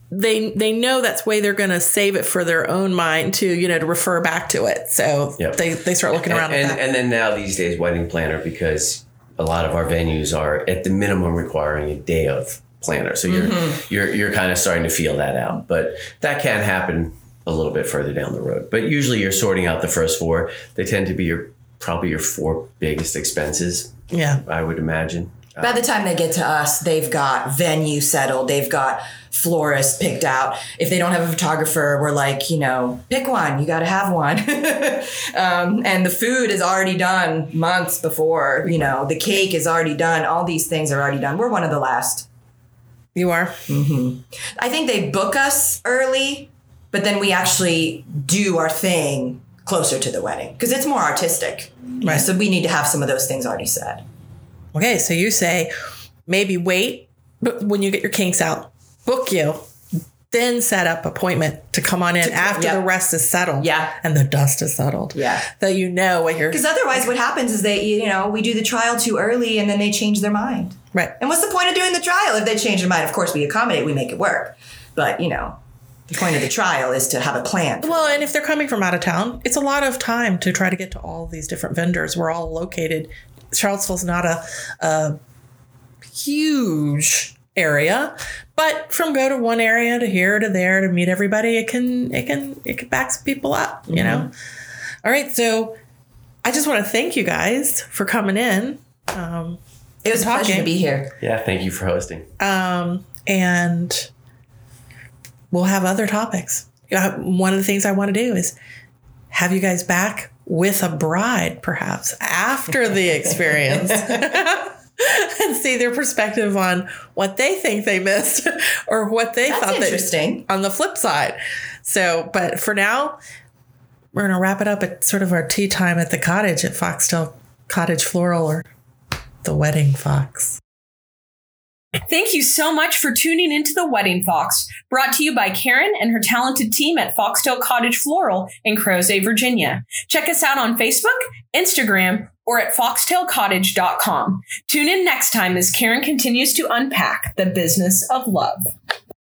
they 0.10 0.52
they 0.52 0.72
know 0.72 1.02
that's 1.02 1.26
way 1.26 1.42
they're 1.42 1.52
going 1.54 1.70
to 1.70 1.82
save 1.82 2.16
it 2.16 2.26
for 2.26 2.46
their 2.46 2.70
own 2.70 2.94
mind 2.94 3.34
to 3.34 3.46
you 3.46 3.68
know 3.68 3.78
to 3.78 3.86
refer 3.86 4.22
back 4.22 4.48
to 4.50 4.66
it. 4.66 4.88
So 4.90 5.36
Yep. 5.40 5.58
they 5.58 5.74
they 5.74 5.94
start 5.96 6.14
looking 6.14 6.32
around 6.32 6.54
and, 6.54 6.72
at 6.72 6.80
and, 6.80 6.80
and 6.80 6.96
then 6.96 7.10
now 7.10 7.36
these 7.36 7.58
days, 7.58 7.78
wedding 7.78 8.10
planner 8.10 8.42
because 8.42 9.06
a 9.38 9.44
lot 9.44 9.66
of 9.66 9.76
our 9.76 9.86
venues 9.86 10.38
are 10.38 10.64
at 10.70 10.84
the 10.86 10.90
minimum 10.90 11.34
requiring 11.36 11.90
a 11.92 11.96
day 12.00 12.28
of 12.28 12.62
planner. 12.82 13.16
So 13.18 13.28
you're 13.28 13.44
Mm-hmm. 13.48 13.94
you're 13.94 14.14
you're 14.16 14.32
kind 14.32 14.50
of 14.52 14.58
starting 14.58 14.84
to 14.84 14.90
feel 14.90 15.18
that 15.18 15.36
out, 15.36 15.68
but 15.68 15.96
that 16.22 16.42
can 16.42 16.64
happen 16.64 17.12
a 17.48 17.52
little 17.52 17.72
bit 17.72 17.88
further 17.88 18.14
down 18.14 18.34
the 18.34 18.42
road. 18.42 18.70
But 18.70 18.84
usually, 18.84 19.22
you're 19.22 19.32
sorting 19.32 19.66
out 19.66 19.82
the 19.82 19.88
first 19.88 20.20
four. 20.20 20.52
They 20.76 20.86
tend 20.86 21.08
to 21.08 21.14
be 21.14 21.26
your 21.26 21.50
probably 21.80 22.10
your 22.10 22.20
four 22.20 22.68
biggest 22.80 23.16
expenses. 23.16 23.94
yeah. 24.10 24.42
I 24.48 24.62
would 24.62 24.78
imagine. 24.78 25.32
By 25.60 25.72
the 25.72 25.82
time 25.82 26.06
they 26.06 26.16
get 26.16 26.34
to 26.34 26.46
us, 26.46 26.82
they've 26.82 27.10
got 27.10 27.58
venue 27.58 28.00
settled, 28.00 28.48
they've 28.48 28.70
got 28.70 29.02
florist 29.32 30.00
picked 30.00 30.24
out. 30.24 30.56
If 30.80 30.92
they 30.92 31.00
don't 31.00 31.12
have 31.14 31.28
a 31.28 31.32
photographer, 31.32 31.98
we're 32.00 32.12
like, 32.12 32.52
you 32.52 32.60
know, 32.60 33.04
pick 33.10 33.28
one. 33.28 33.60
You 33.60 33.66
got 33.66 33.80
to 33.80 33.86
have 33.88 34.14
one. 34.14 34.38
um, 35.36 35.84
and 35.86 36.06
the 36.06 36.12
food 36.12 36.52
is 36.52 36.62
already 36.62 36.96
done 36.96 37.50
months 37.58 38.00
before. 38.00 38.68
You 38.70 38.78
know, 38.78 39.06
the 39.06 39.16
cake 39.16 39.56
is 39.56 39.66
already 39.66 39.96
done. 39.96 40.26
All 40.26 40.44
these 40.44 40.68
things 40.68 40.92
are 40.92 41.02
already 41.02 41.20
done. 41.20 41.38
We're 41.40 41.50
one 41.50 41.64
of 41.64 41.72
the 41.72 41.80
last. 41.80 42.30
You 43.16 43.32
are. 43.32 43.48
I 44.60 44.70
think 44.70 44.88
they 44.88 45.10
book 45.10 45.36
us 45.36 45.82
early, 45.86 46.52
but 46.92 47.04
then 47.04 47.20
we 47.20 47.32
actually 47.32 48.06
do 48.26 48.58
our 48.58 48.70
thing 48.70 49.42
closer 49.66 50.00
to 50.00 50.12
the 50.12 50.22
wedding 50.22 50.54
because 50.54 50.72
it's 50.72 50.86
more 50.86 51.02
artistic. 51.02 51.72
Right. 52.04 52.18
So 52.18 52.36
we 52.36 52.50
need 52.50 52.64
to 52.64 52.70
have 52.70 52.88
some 52.88 53.02
of 53.02 53.08
those 53.08 53.28
things 53.28 53.46
already 53.46 53.66
set. 53.66 54.04
Okay, 54.76 54.98
so 54.98 55.14
you 55.14 55.32
say 55.32 55.72
maybe 56.28 56.58
wait 56.58 57.08
but 57.42 57.64
when 57.64 57.82
you 57.82 57.92
get 57.92 58.02
your 58.02 58.12
kinks 58.12 58.42
out, 58.42 58.72
book 59.06 59.32
you, 59.32 59.56
then 60.32 60.62
set 60.62 60.88
up 60.88 61.06
appointment 61.06 61.62
to 61.74 61.82
come 61.82 62.04
on 62.04 62.16
in 62.16 62.32
after 62.32 62.64
yep. 62.64 62.76
the 62.76 62.82
rest 62.82 63.14
is 63.14 63.28
settled. 63.28 63.66
Yeah. 63.66 63.94
And 64.04 64.18
the 64.18 64.24
dust 64.24 64.62
is 64.62 64.76
settled. 64.76 65.16
Yeah. 65.16 65.42
That 65.60 65.76
you 65.76 65.90
know 65.90 66.24
what 66.24 66.38
you're 66.38 66.50
Because 66.50 66.66
otherwise, 66.66 67.08
what 67.08 67.16
happens 67.16 67.54
is 67.54 67.62
they, 67.62 67.86
you 67.86 68.08
know, 68.08 68.28
we 68.28 68.42
do 68.42 68.54
the 68.54 68.64
trial 68.64 69.00
too 69.00 69.18
early 69.18 69.60
and 69.60 69.70
then 69.70 69.80
they 69.80 69.92
change 69.92 70.22
their 70.22 70.32
mind. 70.32 70.76
right. 70.94 71.12
And 71.22 71.30
what's 71.30 71.46
the 71.46 71.54
point 71.54 71.70
of 71.70 71.76
doing 71.76 71.94
the 71.94 72.02
trial 72.02 72.36
if 72.36 72.46
they 72.46 72.58
change 72.58 72.82
their 72.82 72.90
mind? 72.90 73.06
Of 73.06 73.14
course, 73.14 73.34
we 73.34 73.44
accommodate, 73.44 73.86
we 73.86 73.94
make 73.94 74.12
it 74.12 74.18
work. 74.18 74.58
But, 74.96 75.22
you 75.22 75.30
know, 75.30 75.58
the 76.08 76.16
point 76.16 76.36
of 76.36 76.42
the 76.42 76.50
trial 76.50 76.92
is 76.92 77.08
to 77.10 77.20
have 77.20 77.36
a 77.36 77.44
plan. 77.44 77.82
Well, 77.84 78.08
and 78.08 78.24
if 78.24 78.32
they're 78.34 78.46
coming 78.46 78.68
from 78.68 78.82
out 78.84 78.94
of 78.94 79.02
town, 79.02 79.42
it's 79.46 79.56
a 79.58 79.62
lot 79.62 79.84
of 79.84 80.00
time 80.00 80.38
to 80.40 80.52
try 80.54 80.70
to 80.70 80.76
get 80.76 80.92
to 80.92 81.00
all 81.00 81.28
these 81.28 81.48
different 81.48 81.76
vendors. 81.76 82.16
We're 82.16 82.32
all 82.32 82.52
located. 82.52 83.10
Charlottesville's 83.54 84.04
not 84.04 84.26
a, 84.26 84.44
a 84.82 85.20
huge 86.14 87.36
area, 87.56 88.16
but 88.56 88.92
from 88.94 89.14
go 89.14 89.30
to 89.30 89.38
one 89.38 89.60
area 89.60 90.00
to 90.00 90.06
here 90.08 90.40
to 90.40 90.50
there 90.50 90.82
to 90.82 90.90
meet 90.90 91.10
everybody, 91.10 91.58
it 91.58 91.68
can 91.68 92.14
it 92.14 92.26
can 92.28 92.60
it 92.66 92.78
can 92.78 92.88
back 92.88 93.12
some 93.12 93.24
people 93.24 93.54
up. 93.54 93.86
You 93.88 94.04
know. 94.04 94.32
All 95.06 95.12
right, 95.12 95.32
so 95.36 95.78
I 96.44 96.52
just 96.52 96.68
want 96.68 96.84
to 96.84 96.90
thank 96.90 97.16
you 97.16 97.24
guys 97.24 97.82
for 97.82 98.06
coming 98.06 98.38
in. 98.38 98.80
Um, 99.10 99.58
It 100.04 100.12
was 100.12 100.22
a 100.24 100.26
pleasure 100.26 100.56
to 100.56 100.64
be 100.64 100.78
here. 100.78 101.16
Yeah, 101.22 101.38
thank 101.40 101.62
you 101.64 101.72
for 101.72 101.86
hosting. 101.86 102.26
um, 102.40 103.06
and 103.26 104.10
we'll 105.52 105.66
have 105.66 105.86
other 105.86 106.08
topics. 106.08 106.68
One 106.90 107.54
of 107.54 107.60
the 107.60 107.66
things 107.66 107.86
I 107.86 107.92
want 107.92 108.10
to 108.10 108.14
do 108.14 108.36
is 108.36 108.58
have 109.30 109.52
you 109.52 109.60
guys 109.60 109.84
back 109.84 110.32
with 110.46 110.84
a 110.84 110.90
bride, 110.90 111.62
perhaps 111.62 112.16
after 112.22 112.88
the 112.88 113.10
experience, 113.18 113.92
and 115.42 115.56
see 115.56 115.78
their 115.78 115.94
perspective 115.94 116.56
on 116.56 116.90
what 117.14 117.38
they 117.38 117.56
think 117.56 117.86
they 117.86 118.00
missed 118.00 118.48
or 118.88 119.10
what 119.10 119.34
they 119.34 119.50
That's 119.50 119.64
thought 119.64 119.80
they 119.80 119.86
interesting. 119.86 120.46
on 120.50 120.62
the 120.62 120.72
flip 120.72 120.98
side. 120.98 121.38
So, 121.84 122.30
but 122.34 122.60
for 122.60 122.74
now, 122.74 123.20
we're 124.14 124.24
going 124.24 124.34
to 124.34 124.40
wrap 124.40 124.62
it 124.62 124.68
up 124.68 124.82
at 124.82 125.04
sort 125.04 125.22
of 125.22 125.32
our 125.32 125.46
tea 125.46 125.68
time 125.68 126.00
at 126.00 126.10
the 126.10 126.18
cottage 126.18 126.66
at 126.66 126.76
Foxtail 126.76 127.38
Cottage 127.68 128.04
Floral 128.04 128.48
or 128.48 128.64
the 129.44 129.54
Wedding 129.56 129.92
Fox. 129.94 130.60
Thank 132.10 132.34
you 132.34 132.44
so 132.44 132.74
much 132.74 132.98
for 132.98 133.12
tuning 133.12 133.52
into 133.52 133.72
the 133.74 133.88
Wedding 133.88 134.24
Fox, 134.24 134.68
brought 134.90 135.14
to 135.14 135.24
you 135.24 135.34
by 135.34 135.50
Karen 135.50 135.94
and 136.00 136.12
her 136.12 136.20
talented 136.20 136.72
team 136.72 136.98
at 136.98 137.16
Foxtail 137.16 137.60
Cottage 137.60 137.98
Floral 137.98 138.50
in 138.64 138.76
Crozet, 138.76 139.24
Virginia. 139.24 139.86
Check 140.10 140.28
us 140.28 140.44
out 140.44 140.58
on 140.58 140.78
Facebook, 140.78 141.18
Instagram, 141.56 142.30
or 142.46 142.60
at 142.60 142.76
foxtailcottage.com. 142.76 144.42
Tune 144.70 144.88
in 144.88 145.06
next 145.06 145.32
time 145.32 145.58
as 145.58 145.72
Karen 145.72 146.02
continues 146.02 146.54
to 146.54 146.68
unpack 146.72 147.36
the 147.36 147.46
business 147.46 148.08
of 148.10 148.28
love. 148.28 148.62